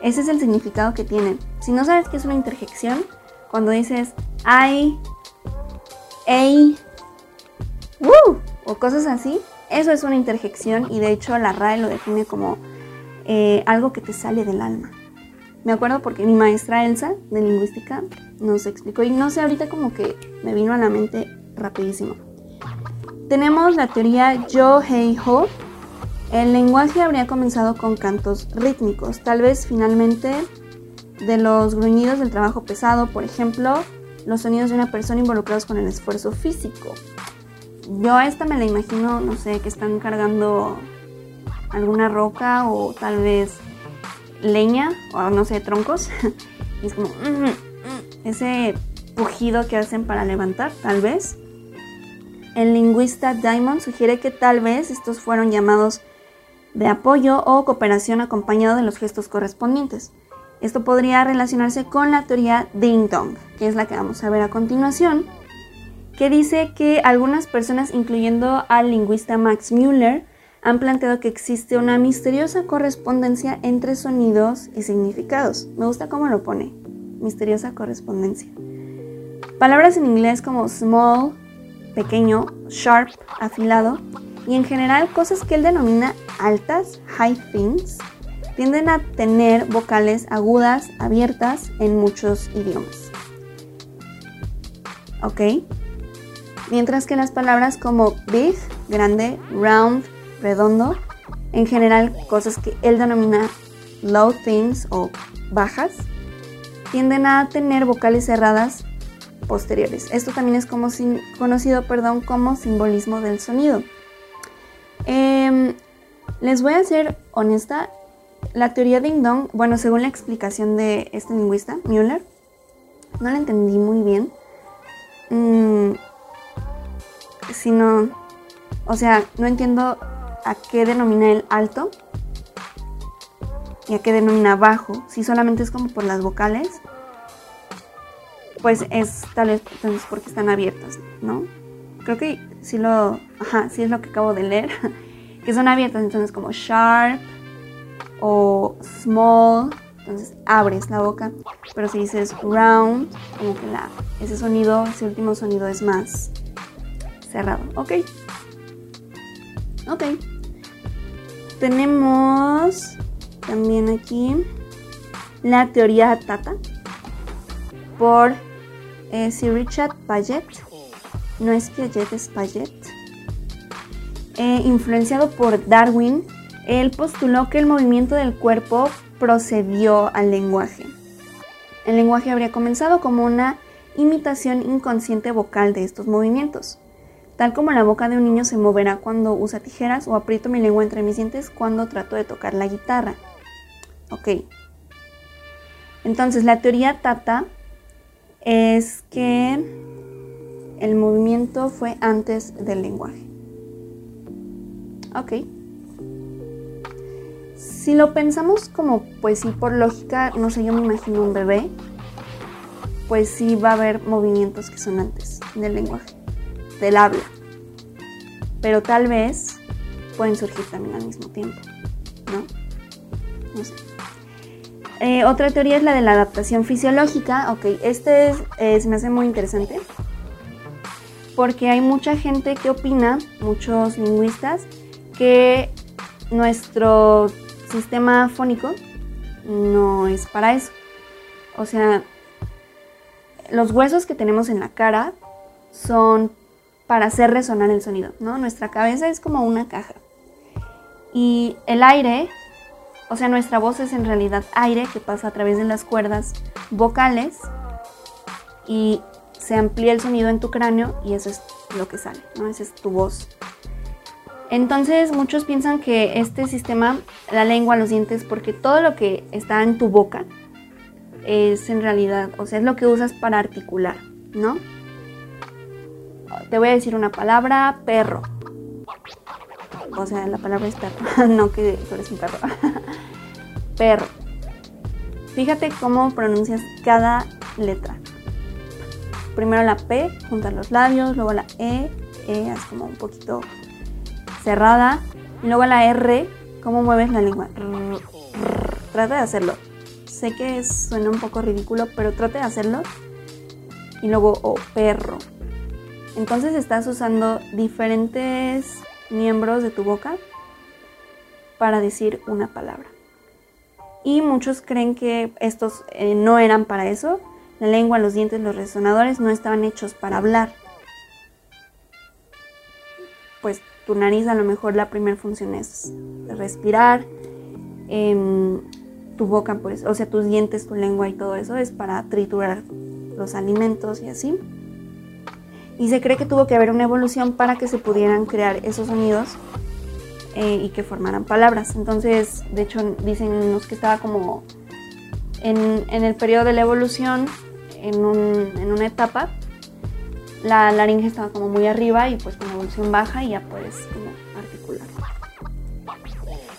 ese 0.00 0.22
es 0.22 0.28
el 0.28 0.40
significado 0.40 0.94
que 0.94 1.04
tiene. 1.04 1.38
Si 1.60 1.72
no 1.72 1.84
sabes 1.84 2.08
qué 2.08 2.16
es 2.16 2.24
una 2.24 2.34
interjección, 2.34 3.04
cuando 3.50 3.70
dices 3.70 4.14
ay, 4.44 4.98
ey, 6.26 6.78
¡woo! 8.00 8.40
o 8.64 8.74
cosas 8.76 9.06
así, 9.06 9.40
eso 9.70 9.90
es 9.90 10.04
una 10.04 10.16
interjección 10.16 10.90
y 10.90 11.00
de 11.00 11.10
hecho 11.10 11.36
la 11.38 11.52
RAE 11.52 11.78
lo 11.78 11.88
define 11.88 12.24
como 12.24 12.58
eh, 13.26 13.62
algo 13.66 13.92
que 13.92 14.00
te 14.00 14.12
sale 14.12 14.44
del 14.44 14.60
alma. 14.60 14.90
Me 15.64 15.72
acuerdo 15.72 16.02
porque 16.02 16.26
mi 16.26 16.34
maestra 16.34 16.86
Elsa 16.86 17.14
de 17.30 17.40
lingüística 17.40 18.02
nos 18.40 18.66
explicó 18.66 19.04
y 19.04 19.10
no 19.10 19.30
sé, 19.30 19.42
ahorita 19.42 19.68
como 19.68 19.92
que 19.92 20.16
me 20.42 20.54
vino 20.54 20.72
a 20.72 20.78
la 20.78 20.90
mente 20.90 21.28
rapidísimo. 21.54 22.16
Tenemos 23.28 23.76
la 23.76 23.86
teoría 23.86 24.46
Yo-Hei-Ho. 24.48 25.46
El 26.32 26.52
lenguaje 26.52 27.00
habría 27.00 27.26
comenzado 27.26 27.76
con 27.76 27.96
cantos 27.96 28.48
rítmicos, 28.54 29.22
tal 29.22 29.42
vez 29.42 29.66
finalmente 29.66 30.34
de 31.26 31.38
los 31.38 31.74
gruñidos 31.74 32.18
del 32.18 32.30
trabajo 32.30 32.64
pesado, 32.64 33.06
por 33.06 33.22
ejemplo, 33.22 33.84
los 34.26 34.40
sonidos 34.40 34.70
de 34.70 34.76
una 34.76 34.90
persona 34.90 35.20
involucrados 35.20 35.66
con 35.66 35.76
el 35.76 35.86
esfuerzo 35.86 36.32
físico. 36.32 36.94
Yo 38.00 38.14
a 38.14 38.26
esta 38.26 38.44
me 38.44 38.58
la 38.58 38.64
imagino, 38.64 39.20
no 39.20 39.36
sé, 39.36 39.60
que 39.60 39.68
están 39.68 40.00
cargando 40.00 40.78
alguna 41.72 42.08
roca 42.08 42.68
o 42.68 42.94
tal 42.94 43.18
vez 43.18 43.58
leña 44.42 44.90
o 45.14 45.30
no 45.30 45.44
sé, 45.44 45.60
troncos. 45.60 46.10
y 46.82 46.86
es 46.86 46.94
como 46.94 47.08
ese 48.24 48.74
pujido 49.16 49.66
que 49.66 49.76
hacen 49.76 50.04
para 50.04 50.24
levantar, 50.24 50.72
tal 50.82 51.00
vez. 51.00 51.36
El 52.54 52.74
lingüista 52.74 53.34
Diamond 53.34 53.80
sugiere 53.80 54.20
que 54.20 54.30
tal 54.30 54.60
vez 54.60 54.90
estos 54.90 55.20
fueron 55.20 55.50
llamados 55.50 56.02
de 56.74 56.86
apoyo 56.86 57.42
o 57.44 57.64
cooperación 57.64 58.20
acompañado 58.20 58.76
de 58.76 58.82
los 58.82 58.98
gestos 58.98 59.28
correspondientes. 59.28 60.12
Esto 60.60 60.84
podría 60.84 61.24
relacionarse 61.24 61.84
con 61.84 62.10
la 62.10 62.24
teoría 62.24 62.68
Ding 62.72 63.08
Dong, 63.08 63.36
que 63.58 63.66
es 63.66 63.74
la 63.74 63.86
que 63.86 63.96
vamos 63.96 64.22
a 64.22 64.30
ver 64.30 64.42
a 64.42 64.50
continuación, 64.50 65.26
que 66.16 66.30
dice 66.30 66.72
que 66.76 67.00
algunas 67.02 67.46
personas, 67.46 67.92
incluyendo 67.92 68.64
al 68.68 68.90
lingüista 68.90 69.38
Max 69.38 69.72
Müller, 69.72 70.24
han 70.62 70.78
planteado 70.78 71.18
que 71.18 71.28
existe 71.28 71.76
una 71.76 71.98
misteriosa 71.98 72.64
correspondencia 72.64 73.58
entre 73.62 73.96
sonidos 73.96 74.68
y 74.76 74.82
significados. 74.82 75.66
Me 75.76 75.86
gusta 75.86 76.08
cómo 76.08 76.28
lo 76.28 76.44
pone, 76.44 76.72
misteriosa 77.20 77.74
correspondencia. 77.74 78.48
Palabras 79.58 79.96
en 79.96 80.06
inglés 80.06 80.40
como 80.40 80.68
small, 80.68 81.32
pequeño, 81.96 82.46
sharp, 82.68 83.10
afilado, 83.40 83.98
y 84.46 84.54
en 84.54 84.64
general 84.64 85.08
cosas 85.12 85.44
que 85.44 85.56
él 85.56 85.62
denomina 85.62 86.14
altas, 86.40 87.00
high 87.06 87.36
things, 87.52 87.98
tienden 88.56 88.88
a 88.88 89.00
tener 89.00 89.66
vocales 89.66 90.26
agudas, 90.30 90.90
abiertas 91.00 91.70
en 91.80 91.98
muchos 91.98 92.48
idiomas. 92.54 93.10
¿Ok? 95.22 95.64
Mientras 96.70 97.06
que 97.06 97.16
las 97.16 97.30
palabras 97.30 97.76
como 97.76 98.14
big, 98.32 98.56
grande, 98.88 99.38
round, 99.52 100.04
redondo, 100.42 100.96
en 101.52 101.66
general 101.66 102.14
cosas 102.28 102.58
que 102.58 102.76
él 102.82 102.98
denomina 102.98 103.48
low 104.02 104.32
things 104.44 104.86
o 104.90 105.10
bajas, 105.50 105.92
tienden 106.90 107.26
a 107.26 107.48
tener 107.48 107.84
vocales 107.84 108.26
cerradas 108.26 108.84
posteriores. 109.46 110.10
Esto 110.12 110.32
también 110.32 110.56
es 110.56 110.66
como 110.66 110.88
conocido 111.38 111.82
perdón, 111.86 112.20
como 112.20 112.56
simbolismo 112.56 113.20
del 113.20 113.40
sonido. 113.40 113.82
Em, 115.06 115.74
les 116.40 116.62
voy 116.62 116.74
a 116.74 116.84
ser 116.84 117.16
honesta, 117.32 117.90
la 118.52 118.74
teoría 118.74 119.00
de 119.00 119.10
Dong, 119.10 119.48
bueno, 119.52 119.78
según 119.78 120.02
la 120.02 120.08
explicación 120.08 120.76
de 120.76 121.08
este 121.12 121.32
lingüista, 121.32 121.78
Müller, 121.84 122.22
no 123.20 123.30
la 123.30 123.36
entendí 123.36 123.78
muy 123.78 124.02
bien. 124.02 124.32
Mm, 125.30 125.92
sino, 127.52 128.10
o 128.86 128.96
sea, 128.96 129.24
no 129.38 129.46
entiendo 129.46 129.96
a 130.44 130.54
qué 130.54 130.84
denomina 130.84 131.30
el 131.30 131.44
alto 131.50 131.90
y 133.88 133.94
a 133.94 133.98
qué 134.00 134.12
denomina 134.12 134.56
bajo. 134.56 135.04
Si 135.08 135.24
solamente 135.24 135.62
es 135.62 135.70
como 135.70 135.88
por 135.88 136.04
las 136.04 136.22
vocales, 136.22 136.80
pues 138.60 138.86
es 138.90 139.24
tal 139.34 139.48
vez 139.48 139.62
entonces 139.72 140.02
porque 140.08 140.28
están 140.28 140.48
abiertas, 140.48 140.98
¿no? 141.20 141.44
Creo 142.04 142.16
que 142.16 142.40
sí 142.62 142.78
lo, 142.78 143.20
ajá, 143.40 143.68
sí 143.68 143.82
es 143.82 143.90
lo 143.90 144.00
que 144.00 144.10
acabo 144.10 144.34
de 144.34 144.44
leer, 144.44 144.70
que 145.44 145.52
son 145.52 145.68
abiertas, 145.68 146.02
entonces 146.02 146.32
como 146.32 146.52
sharp 146.52 147.20
o 148.20 148.76
small, 148.82 149.70
entonces 149.98 150.34
abres 150.46 150.90
la 150.90 151.00
boca, 151.00 151.32
pero 151.74 151.88
si 151.88 151.98
dices 151.98 152.34
round, 152.42 153.08
como 153.38 153.54
que 153.54 154.24
ese 154.24 154.36
sonido, 154.36 154.84
ese 154.84 155.06
último 155.06 155.34
sonido 155.34 155.66
es 155.66 155.82
más 155.82 156.30
cerrado, 157.30 157.62
¿ok? 157.74 157.92
Ok. 159.88 160.31
Tenemos 161.62 162.98
también 163.46 163.88
aquí 163.88 164.34
la 165.44 165.68
teoría 165.68 166.18
Tata 166.18 166.56
por 168.00 168.32
eh, 169.12 169.30
Sir 169.30 169.54
Richard 169.54 169.94
Paget. 170.08 170.44
No 171.38 171.52
es 171.52 171.70
Piaget, 171.70 172.12
es 172.12 172.26
Paget. 172.26 172.72
Eh, 174.38 174.62
influenciado 174.64 175.30
por 175.30 175.64
Darwin, 175.68 176.24
él 176.66 176.90
postuló 176.90 177.48
que 177.48 177.60
el 177.60 177.66
movimiento 177.66 178.16
del 178.16 178.34
cuerpo 178.34 178.88
procedió 179.20 180.12
al 180.16 180.32
lenguaje. 180.32 180.84
El 181.86 181.94
lenguaje 181.94 182.32
habría 182.32 182.50
comenzado 182.50 183.00
como 183.00 183.24
una 183.24 183.60
imitación 183.96 184.62
inconsciente 184.62 185.30
vocal 185.30 185.74
de 185.74 185.84
estos 185.84 186.08
movimientos 186.08 186.80
tal 187.42 187.54
como 187.54 187.72
la 187.72 187.82
boca 187.82 188.08
de 188.08 188.16
un 188.16 188.22
niño 188.22 188.44
se 188.44 188.56
moverá 188.56 188.98
cuando 188.98 189.34
usa 189.34 189.58
tijeras 189.58 190.06
o 190.06 190.14
aprieto 190.14 190.48
mi 190.48 190.60
lengua 190.60 190.84
entre 190.84 191.02
mis 191.02 191.16
dientes 191.16 191.50
cuando 191.50 191.88
trato 191.88 192.14
de 192.14 192.22
tocar 192.22 192.54
la 192.54 192.68
guitarra. 192.68 193.16
Ok. 194.12 194.44
Entonces, 196.04 196.44
la 196.44 196.60
teoría 196.60 197.00
Tata 197.02 197.46
es 198.42 199.02
que 199.10 199.54
el 200.78 200.94
movimiento 200.94 201.68
fue 201.68 201.96
antes 202.00 202.64
del 202.64 202.82
lenguaje. 202.82 203.24
Ok. 205.16 205.44
Si 207.56 207.96
lo 207.96 208.14
pensamos 208.14 208.68
como, 208.68 209.02
pues 209.20 209.40
sí, 209.40 209.48
por 209.48 209.72
lógica, 209.72 210.30
no 210.36 210.48
sé, 210.48 210.62
yo 210.62 210.72
me 210.72 210.82
imagino 210.82 211.24
un 211.24 211.32
bebé, 211.34 211.68
pues 213.08 213.28
sí 213.30 213.56
va 213.56 213.70
a 213.70 213.72
haber 213.72 214.00
movimientos 214.00 214.70
que 214.70 214.78
son 214.78 215.00
antes 215.00 215.40
del 215.56 215.74
lenguaje 215.74 216.21
del 216.82 216.96
habla. 216.96 217.22
Pero 218.60 218.82
tal 218.82 219.06
vez 219.06 219.58
pueden 220.16 220.36
surgir 220.36 220.64
también 220.70 220.96
al 220.96 221.06
mismo 221.06 221.28
tiempo, 221.30 221.58
¿no? 222.30 222.44
No 223.56 223.64
sé. 223.64 223.72
Eh, 225.00 225.24
otra 225.24 225.50
teoría 225.50 225.76
es 225.76 225.82
la 225.82 225.94
de 225.94 226.00
la 226.00 226.12
adaptación 226.12 226.64
fisiológica. 226.64 227.50
Ok, 227.52 227.64
este 227.82 228.34
es, 228.58 228.86
me 228.86 228.96
hace 228.96 229.10
muy 229.10 229.26
interesante 229.26 229.80
porque 231.34 231.70
hay 231.70 231.80
mucha 231.80 232.16
gente 232.16 232.54
que 232.54 232.70
opina, 232.70 233.18
muchos 233.40 233.96
lingüistas, 233.96 234.62
que 235.16 235.70
nuestro 236.30 237.28
sistema 237.70 238.28
fónico 238.28 238.74
no 239.44 240.08
es 240.08 240.26
para 240.26 240.54
eso. 240.54 240.70
O 241.56 241.64
sea, 241.64 242.02
los 243.50 243.70
huesos 243.70 244.06
que 244.06 244.14
tenemos 244.14 244.48
en 244.50 244.60
la 244.60 244.68
cara 244.68 245.14
son 245.72 246.30
para 246.92 247.06
hacer 247.06 247.30
resonar 247.30 247.70
el 247.70 247.80
sonido, 247.80 248.12
¿no? 248.20 248.36
Nuestra 248.36 248.70
cabeza 248.70 249.08
es 249.08 249.18
como 249.18 249.46
una 249.46 249.66
caja. 249.66 249.94
Y 251.14 251.56
el 251.66 251.82
aire, 251.82 252.28
o 253.08 253.16
sea, 253.16 253.30
nuestra 253.30 253.58
voz 253.58 253.80
es 253.80 253.94
en 253.94 254.04
realidad 254.04 254.44
aire 254.54 254.86
que 254.92 255.00
pasa 255.00 255.28
a 255.28 255.30
través 255.30 255.56
de 255.56 255.64
las 255.64 255.84
cuerdas 255.84 256.34
vocales 256.70 257.38
y 258.68 259.00
se 259.38 259.54
amplía 259.54 259.94
el 259.94 260.00
sonido 260.00 260.28
en 260.28 260.38
tu 260.38 260.50
cráneo 260.50 261.00
y 261.02 261.14
eso 261.14 261.30
es 261.30 261.40
lo 261.78 261.88
que 261.88 261.96
sale, 261.96 262.20
¿no? 262.38 262.46
Esa 262.46 262.62
es 262.62 262.74
tu 262.74 262.90
voz. 262.90 263.26
Entonces 264.50 265.12
muchos 265.12 265.46
piensan 265.46 265.80
que 265.80 266.20
este 266.20 266.46
sistema, 266.46 266.98
la 267.30 267.46
lengua, 267.46 267.76
los 267.76 267.88
dientes, 267.88 268.22
porque 268.22 268.52
todo 268.52 268.82
lo 268.82 268.96
que 268.96 269.24
está 269.32 269.62
en 269.62 269.78
tu 269.78 269.88
boca 269.88 270.26
es 271.24 271.70
en 271.70 271.80
realidad, 271.80 272.28
o 272.36 272.44
sea, 272.44 272.58
es 272.58 272.64
lo 272.66 272.76
que 272.76 272.86
usas 272.86 273.14
para 273.14 273.38
articular, 273.38 273.96
¿no? 274.32 274.58
Te 276.50 276.58
voy 276.58 276.68
a 276.68 276.72
decir 276.72 276.94
una 276.94 277.10
palabra, 277.10 277.80
perro. 277.84 278.22
O 279.96 280.06
sea, 280.06 280.26
la 280.26 280.38
palabra 280.38 280.66
es 280.66 280.74
perro, 280.74 281.26
no 281.28 281.52
que 281.52 281.78
tú 281.88 281.94
eres 281.94 282.10
un 282.10 282.18
perro. 282.18 282.38
perro. 283.76 284.06
Fíjate 285.34 285.70
cómo 285.80 286.10
pronuncias 286.10 286.60
cada 286.84 287.26
letra. 287.56 287.96
Primero 289.34 289.62
la 289.62 289.76
P, 289.76 290.10
junta 290.28 290.50
los 290.50 290.70
labios, 290.70 291.16
luego 291.16 291.32
la 291.32 291.46
E, 291.58 291.90
E 292.28 292.52
es 292.52 292.60
como 292.66 292.84
un 292.84 292.96
poquito 292.96 293.40
cerrada, 294.44 295.00
y 295.42 295.46
luego 295.46 295.64
la 295.64 295.86
R, 295.86 296.28
cómo 296.62 296.82
mueves 296.82 297.10
la 297.10 297.22
lengua. 297.22 297.48
Trata 298.92 299.16
de 299.16 299.20
hacerlo. 299.20 299.54
Sé 300.06 300.34
que 300.36 300.62
suena 300.64 301.08
un 301.08 301.18
poco 301.18 301.40
ridículo, 301.40 301.88
pero 301.96 302.12
trate 302.12 302.38
de 302.38 302.44
hacerlo. 302.44 302.82
Y 304.02 304.08
luego 304.08 304.38
O, 304.42 304.54
perro, 304.74 305.18
Entonces 306.16 306.54
estás 306.54 306.86
usando 306.86 307.40
diferentes 307.54 308.80
miembros 309.10 309.62
de 309.62 309.70
tu 309.70 309.82
boca 309.82 310.16
para 311.58 311.80
decir 311.80 312.20
una 312.26 312.48
palabra. 312.48 312.86
Y 314.04 314.20
muchos 314.20 314.62
creen 314.62 314.94
que 314.94 315.32
estos 315.40 315.84
eh, 315.92 316.14
no 316.14 316.38
eran 316.38 316.64
para 316.64 316.88
eso. 316.88 317.20
La 317.60 317.68
lengua, 317.68 317.98
los 317.98 318.14
dientes, 318.14 318.40
los 318.40 318.56
resonadores 318.56 319.20
no 319.20 319.30
estaban 319.30 319.64
hechos 319.64 319.94
para 319.94 320.16
hablar. 320.16 320.52
Pues 323.40 323.60
tu 323.86 323.94
nariz 323.94 324.26
a 324.26 324.34
lo 324.34 324.44
mejor 324.44 324.76
la 324.76 324.90
primera 324.90 325.16
función 325.16 325.54
es 325.54 325.92
respirar. 326.28 327.06
Em, 327.88 328.60
tu 329.16 329.26
boca, 329.26 329.58
pues, 329.58 329.84
o 329.84 329.94
sea, 329.94 330.06
tus 330.06 330.24
dientes, 330.24 330.66
tu 330.66 330.74
lengua 330.74 331.08
y 331.08 331.12
todo 331.12 331.36
eso 331.36 331.56
es 331.56 331.70
para 331.70 332.02
triturar 332.04 332.62
los 333.16 333.34
alimentos 333.34 334.02
y 334.02 334.08
así. 334.08 334.38
Y 335.78 335.88
se 335.88 336.00
cree 336.00 336.16
que 336.16 336.26
tuvo 336.26 336.46
que 336.46 336.54
haber 336.54 336.70
una 336.70 336.84
evolución 336.84 337.32
para 337.32 337.56
que 337.56 337.66
se 337.66 337.78
pudieran 337.78 338.26
crear 338.26 338.60
esos 338.62 338.86
sonidos 338.86 339.36
eh, 340.34 340.60
y 340.64 340.70
que 340.70 340.82
formaran 340.82 341.24
palabras. 341.24 341.74
Entonces, 341.76 342.42
de 342.52 342.62
hecho, 342.62 342.96
dicen 343.04 343.58
que 343.68 343.74
estaba 343.74 343.98
como 343.98 344.44
en, 345.42 345.84
el 345.90 346.14
periodo 346.14 346.44
de 346.44 346.52
la 346.52 346.62
evolución, 346.62 347.26
en, 347.76 347.94
en, 347.94 348.72
una 348.72 348.86
etapa, 348.86 349.28
la 350.42 350.72
laringe 350.72 351.06
estaba 351.06 351.28
como 351.28 351.48
muy 351.48 351.66
arriba 351.66 352.08
y 352.08 352.16
pues 352.16 352.36
con 352.36 352.48
la 352.48 352.54
evolución 352.54 352.90
baja 352.90 353.24
y 353.24 353.30
ya 353.30 353.40
puedes 353.40 353.76
como 353.92 354.06
articular. 354.38 354.86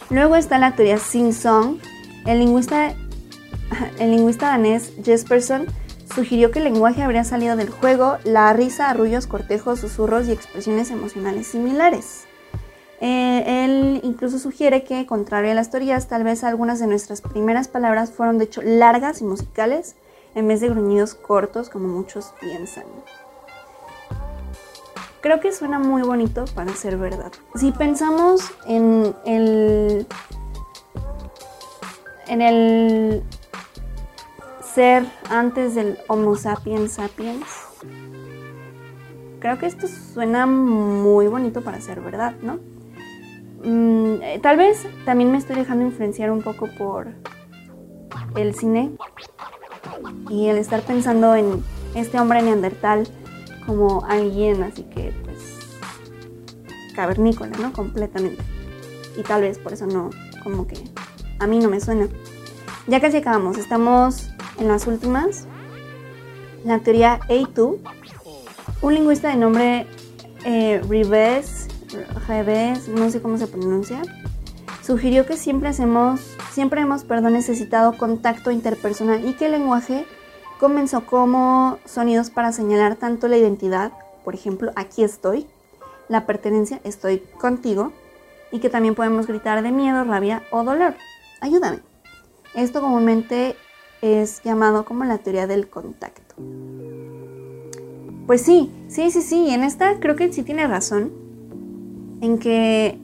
Luego 0.10 0.36
está 0.36 0.60
la 0.60 0.76
teoría 0.76 0.98
Sing-Song. 0.98 1.78
El 2.26 2.40
lingüista, 2.40 2.94
el 4.00 4.12
lingüista 4.12 4.48
danés 4.48 4.94
Jesperson 5.04 5.66
sugirió 6.14 6.52
que 6.52 6.60
el 6.60 6.66
lenguaje 6.66 7.04
habría 7.04 7.24
salido 7.24 7.56
del 7.56 7.70
juego, 7.70 8.18
la 8.24 8.52
risa, 8.54 8.90
arrullos, 8.90 9.28
cortejos, 9.28 9.80
susurros 9.80 10.28
y 10.28 10.32
expresiones 10.32 10.92
emocionales 10.92 11.48
similares. 11.48 12.26
Eh, 13.02 13.66
él 13.66 14.00
incluso 14.04 14.40
sugiere 14.40 14.84
que, 14.84 15.06
contrario 15.06 15.52
a 15.52 15.56
las 15.56 15.70
teorías, 15.70 16.08
tal 16.08 16.24
vez 16.24 16.44
algunas 16.44 16.80
de 16.80 16.88
nuestras 16.88 17.22
primeras 17.22 17.68
palabras 17.68 18.12
fueron 18.12 18.38
de 18.38 18.46
hecho 18.46 18.62
largas 18.62 19.22
y 19.22 19.26
musicales 19.26 19.96
en 20.36 20.48
vez 20.48 20.62
de 20.62 20.70
gruñidos 20.70 21.14
cortos 21.14 21.70
como 21.70 21.88
muchos 21.88 22.34
piensan. 22.40 22.86
Creo 25.22 25.40
que 25.40 25.52
suena 25.52 25.80
muy 25.80 26.02
bonito 26.02 26.46
para 26.54 26.74
ser 26.76 26.98
verdad. 26.98 27.32
Si 27.56 27.72
pensamos 27.72 28.42
en 28.68 29.16
el 29.26 30.06
en 32.28 32.42
el 32.42 33.24
ser 34.74 35.06
antes 35.30 35.76
del 35.76 35.98
Homo 36.08 36.36
sapiens 36.36 36.94
sapiens, 36.94 37.46
creo 39.40 39.60
que 39.60 39.66
esto 39.66 39.88
suena 39.88 40.46
muy 40.46 41.28
bonito 41.28 41.62
para 41.62 41.80
ser 41.82 42.02
verdad, 42.02 42.34
¿no? 42.42 42.60
Mm, 43.64 44.22
eh, 44.22 44.40
tal 44.42 44.58
vez 44.58 44.86
también 45.06 45.32
me 45.32 45.38
estoy 45.38 45.56
dejando 45.56 45.86
influenciar 45.86 46.32
un 46.32 46.42
poco 46.42 46.68
por 46.78 47.08
el 48.36 48.56
cine 48.56 48.92
y 50.30 50.48
el 50.48 50.58
estar 50.58 50.82
pensando 50.82 51.36
en 51.36 51.64
este 51.96 52.20
hombre 52.20 52.42
neandertal 52.42 53.08
como 53.66 54.04
alguien 54.06 54.64
así 54.64 54.84
que 54.84 55.14
pues 55.24 55.78
cavernícola, 56.96 57.58
¿no? 57.58 57.74
Completamente. 57.74 58.44
Y 59.18 59.22
tal 59.24 59.42
vez 59.42 59.60
por 59.60 59.74
eso 59.74 59.86
no, 59.86 60.10
como 60.44 60.68
que 60.68 60.78
a 61.40 61.48
mí 61.48 61.60
no 61.60 61.70
me 61.70 61.80
suena. 61.80 62.08
Ya 62.88 63.00
casi 63.00 63.18
acabamos, 63.18 63.58
estamos 63.58 64.33
en 64.60 64.68
las 64.68 64.88
últimas. 64.88 65.48
La 66.64 66.80
teoría 66.80 67.20
A2, 67.28 67.78
un 68.82 68.94
lingüista 68.94 69.30
de 69.30 69.36
nombre 69.36 69.88
eh, 70.46 70.82
Rives 70.88 71.64
no 72.88 73.10
sé 73.10 73.22
cómo 73.22 73.38
se 73.38 73.48
pronuncia, 73.48 74.02
sugirió 74.82 75.26
que 75.26 75.38
siempre 75.38 75.70
hacemos, 75.70 76.22
siempre 76.52 76.82
hemos, 76.82 77.04
perdón, 77.04 77.34
necesitado 77.34 77.98
contacto 77.98 78.52
interpersonal 78.52 79.28
y 79.28 79.34
que 79.34 79.46
el 79.46 79.52
lenguaje 79.52 80.06
comenzó 80.60 81.06
como 81.06 81.78
sonidos 81.86 82.30
para 82.30 82.52
señalar 82.52 82.96
tanto 82.96 83.28
la 83.28 83.38
identidad, 83.38 83.92
por 84.24 84.34
ejemplo, 84.34 84.72
aquí 84.76 85.04
estoy, 85.04 85.48
la 86.08 86.26
pertenencia, 86.26 86.80
estoy 86.84 87.20
contigo, 87.40 87.92
y 88.52 88.60
que 88.60 88.70
también 88.70 88.96
podemos 88.96 89.28
gritar 89.28 89.64
de 89.64 89.72
miedo, 89.72 90.04
rabia 90.04 90.44
o 90.52 90.64
dolor. 90.64 90.96
Ayúdame. 91.42 91.80
Esto 92.54 92.82
comúnmente 92.82 93.56
es 94.04 94.44
llamado 94.44 94.84
como 94.84 95.06
la 95.06 95.18
teoría 95.18 95.48
del 95.48 95.70
contacto. 95.70 96.36
Pues 98.28 98.42
sí, 98.42 98.70
sí, 98.90 99.12
sí, 99.12 99.22
sí, 99.22 99.50
en 99.50 99.64
esta 99.64 100.00
creo 100.02 100.18
que 100.18 100.32
sí 100.34 100.44
tiene 100.44 100.68
razón, 100.68 101.12
en 102.22 102.38
que 102.38 103.00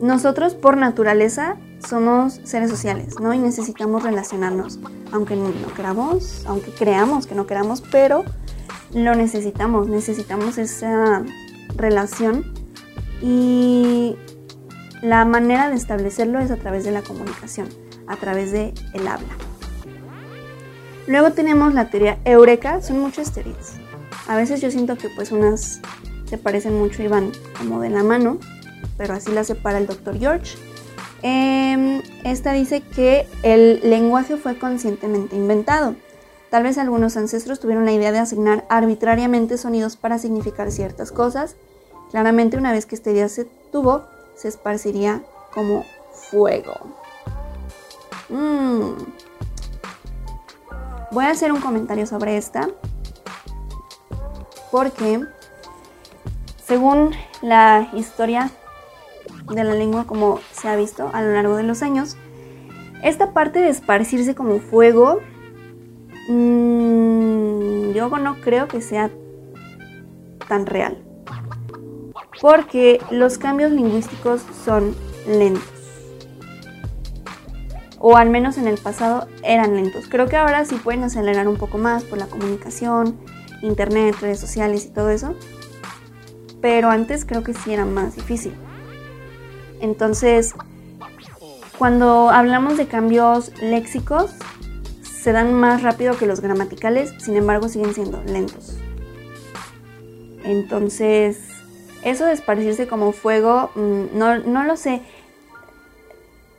nosotros 0.00 0.54
por 0.54 0.76
naturaleza 0.76 1.56
somos 1.86 2.40
seres 2.44 2.70
sociales, 2.70 3.18
¿no? 3.20 3.34
Y 3.34 3.38
necesitamos 3.38 4.04
relacionarnos, 4.04 4.78
aunque 5.10 5.34
no 5.34 5.52
queramos, 5.74 6.44
aunque 6.46 6.70
creamos 6.70 7.26
que 7.26 7.34
no 7.34 7.46
queramos, 7.46 7.82
pero 7.90 8.24
lo 8.94 9.14
necesitamos, 9.16 9.88
necesitamos 9.88 10.56
esa 10.58 11.24
relación 11.74 12.44
y 13.20 14.16
la 15.02 15.24
manera 15.24 15.68
de 15.68 15.76
establecerlo 15.76 16.38
es 16.38 16.52
a 16.52 16.56
través 16.56 16.84
de 16.84 16.92
la 16.92 17.02
comunicación, 17.02 17.68
a 18.06 18.16
través 18.16 18.52
de 18.52 18.72
el 18.94 19.08
habla. 19.08 19.34
Luego 21.06 21.32
tenemos 21.32 21.72
la 21.74 21.88
teoría 21.88 22.18
eureka, 22.24 22.82
son 22.82 23.00
muchas 23.00 23.32
teorías. 23.32 23.74
A 24.26 24.36
veces 24.36 24.60
yo 24.60 24.70
siento 24.70 24.96
que 24.96 25.08
pues 25.08 25.30
unas 25.30 25.80
se 26.28 26.38
parecen 26.38 26.76
mucho 26.76 27.02
y 27.02 27.08
van 27.08 27.30
como 27.58 27.80
de 27.80 27.90
la 27.90 28.02
mano, 28.02 28.38
pero 28.96 29.14
así 29.14 29.30
la 29.30 29.44
separa 29.44 29.78
el 29.78 29.86
doctor 29.86 30.18
George. 30.18 30.56
Em, 31.22 32.02
esta 32.24 32.52
dice 32.52 32.82
que 32.82 33.26
el 33.42 33.80
lenguaje 33.88 34.36
fue 34.36 34.58
conscientemente 34.58 35.36
inventado. 35.36 35.94
Tal 36.50 36.62
vez 36.62 36.78
algunos 36.78 37.16
ancestros 37.16 37.60
tuvieron 37.60 37.84
la 37.84 37.92
idea 37.92 38.12
de 38.12 38.18
asignar 38.18 38.64
arbitrariamente 38.68 39.58
sonidos 39.58 39.96
para 39.96 40.18
significar 40.18 40.70
ciertas 40.70 41.12
cosas. 41.12 41.56
Claramente 42.10 42.56
una 42.56 42.72
vez 42.72 42.86
que 42.86 42.94
este 42.94 43.12
idea 43.12 43.28
se 43.28 43.46
tuvo, 43.72 44.04
se 44.36 44.48
esparciría 44.48 45.22
como 45.52 45.84
fuego. 46.30 46.74
Mm. 48.28 48.92
Voy 51.10 51.24
a 51.24 51.30
hacer 51.30 51.52
un 51.52 51.60
comentario 51.60 52.06
sobre 52.06 52.36
esta 52.36 52.68
porque 54.70 55.20
según 56.64 57.12
la 57.42 57.88
historia 57.94 58.50
de 59.46 59.64
la 59.64 59.74
lengua 59.74 60.04
como 60.04 60.40
se 60.52 60.68
ha 60.68 60.76
visto 60.76 61.10
a 61.12 61.22
lo 61.22 61.32
largo 61.32 61.56
de 61.56 61.62
los 61.62 61.82
años, 61.82 62.16
esta 63.02 63.32
parte 63.32 63.60
de 63.60 63.68
esparcirse 63.68 64.34
como 64.34 64.58
fuego, 64.58 65.20
mmm, 66.28 67.92
yo 67.92 68.08
no 68.08 68.40
creo 68.40 68.66
que 68.68 68.80
sea 68.80 69.10
tan 70.48 70.66
real. 70.66 71.02
Porque 72.40 73.00
los 73.10 73.38
cambios 73.38 73.70
lingüísticos 73.70 74.42
son 74.64 74.94
lentos. 75.26 75.75
O 78.08 78.16
al 78.16 78.30
menos 78.30 78.56
en 78.56 78.68
el 78.68 78.78
pasado 78.78 79.26
eran 79.42 79.74
lentos. 79.74 80.06
Creo 80.08 80.28
que 80.28 80.36
ahora 80.36 80.64
sí 80.64 80.76
pueden 80.76 81.02
acelerar 81.02 81.48
un 81.48 81.56
poco 81.56 81.78
más 81.78 82.04
por 82.04 82.18
la 82.18 82.26
comunicación, 82.26 83.18
internet, 83.62 84.16
redes 84.20 84.38
sociales 84.38 84.84
y 84.84 84.90
todo 84.90 85.10
eso 85.10 85.34
pero 86.60 86.90
antes 86.90 87.24
creo 87.24 87.42
que 87.42 87.54
sí 87.54 87.72
era 87.72 87.84
más 87.84 88.16
difícil. 88.16 88.52
Entonces, 89.80 90.54
cuando 91.78 92.30
hablamos 92.30 92.76
de 92.76 92.88
cambios 92.88 93.52
léxicos, 93.60 94.32
se 95.02 95.30
dan 95.30 95.54
más 95.54 95.82
rápido 95.82 96.16
que 96.16 96.26
los 96.26 96.40
gramaticales, 96.40 97.12
sin 97.18 97.36
embargo 97.36 97.68
siguen 97.68 97.94
siendo 97.94 98.22
lentos. 98.24 98.78
Entonces, 100.44 101.38
eso 102.02 102.24
de 102.24 102.32
esparcirse 102.32 102.86
como 102.86 103.12
fuego, 103.12 103.70
mm, 103.74 104.18
no, 104.18 104.38
no 104.38 104.64
lo 104.64 104.76
sé. 104.76 105.02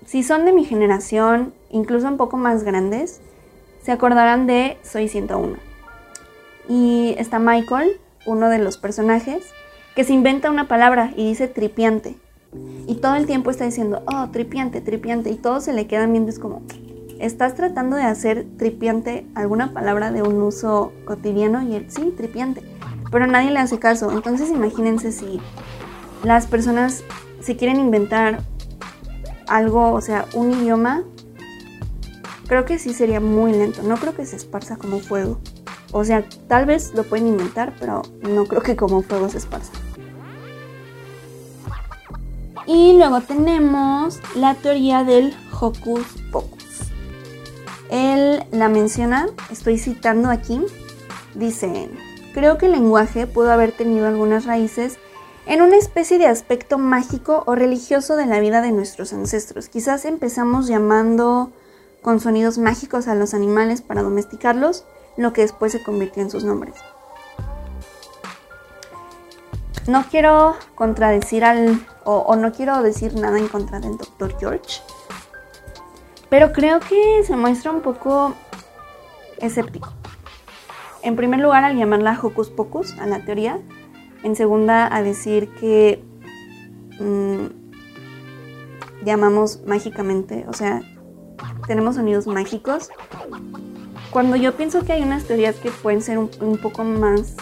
Si 0.08 0.24
son 0.24 0.46
de 0.46 0.54
mi 0.54 0.64
generación, 0.64 1.54
incluso 1.70 2.08
un 2.08 2.16
poco 2.16 2.38
más 2.38 2.64
grandes, 2.64 3.20
se 3.84 3.92
acordarán 3.92 4.48
de 4.48 4.78
Soy 4.82 5.10
101. 5.10 5.58
Y 6.70 7.14
está 7.18 7.40
Michael, 7.40 8.00
uno 8.26 8.48
de 8.48 8.58
los 8.58 8.78
personajes, 8.78 9.44
que 9.98 10.06
se 10.06 10.14
inventa 10.14 10.50
una 10.50 10.70
palabra 10.70 11.12
y 11.18 11.28
dice 11.28 11.50
tripiante. 11.50 12.16
Y 12.88 12.96
todo 12.96 13.16
el 13.16 13.26
tiempo 13.26 13.52
está 13.52 13.66
diciendo, 13.66 14.02
oh, 14.06 14.30
tripiante, 14.32 14.80
tripiante. 14.80 15.30
Y 15.30 15.36
todos 15.36 15.66
se 15.66 15.74
le 15.74 15.88
quedan 15.88 16.14
viendo, 16.14 16.32
es 16.32 16.40
como, 16.40 16.62
estás 17.20 17.56
tratando 17.56 17.98
de 17.98 18.04
hacer 18.04 18.46
tripiante 18.58 19.26
alguna 19.36 19.74
palabra 19.74 20.14
de 20.14 20.22
un 20.22 20.42
uso 20.42 20.94
cotidiano 21.04 21.64
y 21.64 21.76
él, 21.76 21.88
sí, 21.90 22.14
tripiante. 22.16 22.64
Pero 23.12 23.28
nadie 23.28 23.52
le 23.52 23.60
hace 23.60 23.78
caso. 23.78 24.10
Entonces 24.14 24.52
imagínense 24.52 25.12
si 25.12 25.42
las 26.24 26.48
personas, 26.48 27.04
si 27.42 27.58
quieren 27.58 27.82
inventar 27.82 28.40
algo, 29.48 29.94
o 29.94 30.02
sea, 30.02 30.26
un 30.34 30.52
idioma, 30.52 31.04
creo 32.48 32.66
que 32.66 32.80
sí 32.80 32.94
sería 32.94 33.20
muy 33.20 33.52
lento. 33.52 33.84
No 33.84 33.98
creo 33.98 34.16
que 34.16 34.26
se 34.26 34.36
esparza 34.36 34.78
como 34.78 35.00
fuego. 35.00 35.40
O 35.92 36.04
sea, 36.04 36.24
tal 36.48 36.66
vez 36.66 36.94
lo 36.94 37.04
pueden 37.04 37.28
inventar, 37.28 37.74
pero 37.80 38.02
no 38.22 38.46
creo 38.46 38.62
que 38.62 38.76
como 38.76 39.02
fuego 39.02 39.30
se 39.30 39.38
esparza. 39.38 39.72
Y 42.66 42.98
luego 42.98 43.22
tenemos 43.22 44.20
la 44.36 44.56
teoría 44.56 45.06
del 45.06 45.34
hocus 45.60 46.06
pocus. 46.32 46.58
Él 47.90 48.44
la 48.52 48.68
menciona, 48.68 49.28
estoy 49.50 49.78
citando 49.78 50.30
aquí, 50.30 50.62
dice, 51.34 51.90
creo 52.34 52.58
que 52.58 52.66
el 52.66 52.74
lenguaje 52.74 53.26
pudo 53.26 53.54
haber 53.54 53.72
tenido 53.72 54.08
algunas 54.08 54.46
raíces 54.46 55.00
en 55.48 55.62
una 55.62 55.78
especie 55.78 56.18
de 56.18 56.28
aspecto 56.28 56.78
mágico 56.78 57.44
o 57.46 57.56
religioso 57.56 58.18
de 58.18 58.26
la 58.26 58.40
vida 58.42 58.62
de 58.62 58.74
nuestros 58.74 59.14
ancestros. 59.14 59.70
Quizás 59.70 60.04
empezamos 60.04 60.68
llamando 60.68 61.54
con 62.02 62.20
sonidos 62.20 62.58
mágicos 62.58 63.08
a 63.08 63.16
los 63.16 63.34
animales 63.34 63.82
para 63.82 64.02
domesticarlos, 64.02 64.86
lo 65.16 65.32
que 65.32 65.42
después 65.42 65.72
se 65.72 65.82
convirtió 65.82 66.22
en 66.22 66.30
sus 66.30 66.44
nombres. 66.44 66.76
No 69.88 70.04
quiero 70.12 70.56
contradecir 70.76 71.46
al, 71.46 71.80
o, 72.04 72.36
no 72.36 72.52
quiero 72.52 72.84
decir 72.84 73.16
nada 73.16 73.38
en 73.38 73.48
contra 73.48 73.80
del 73.80 73.98
Dr. 73.98 74.38
George, 74.38 74.82
pero 76.30 76.52
creo 76.52 76.82
que 76.82 77.24
se 77.26 77.38
muestra 77.38 77.72
un 77.72 77.80
poco 77.80 78.36
escéptico. 79.38 79.94
En 81.04 81.16
primer 81.16 81.40
lugar, 81.40 81.64
al 81.64 81.78
llamarla 81.78 82.20
Hocus 82.22 82.50
Pocus 82.50 83.00
a 83.00 83.06
la 83.06 83.24
teoría, 83.24 83.62
en 84.28 84.36
segunda, 84.36 84.94
a 84.94 85.02
decir 85.02 85.50
que 85.60 86.04
mm, 87.00 87.46
llamamos 89.06 89.62
mágicamente, 89.66 90.46
o 90.48 90.54
sea, 90.54 90.82
tenemos 91.66 91.96
sonidos 91.96 92.28
mágicos. 92.28 92.90
Cuando 94.12 94.36
yo 94.36 94.56
pienso 94.56 94.84
que 94.84 94.94
hay 94.94 95.02
unas 95.02 95.24
teorías 95.24 95.56
que 95.56 95.72
pueden 95.72 96.02
ser 96.02 96.18
un, 96.18 96.30
un 96.42 96.58
poco 96.58 96.84
más 96.84 97.36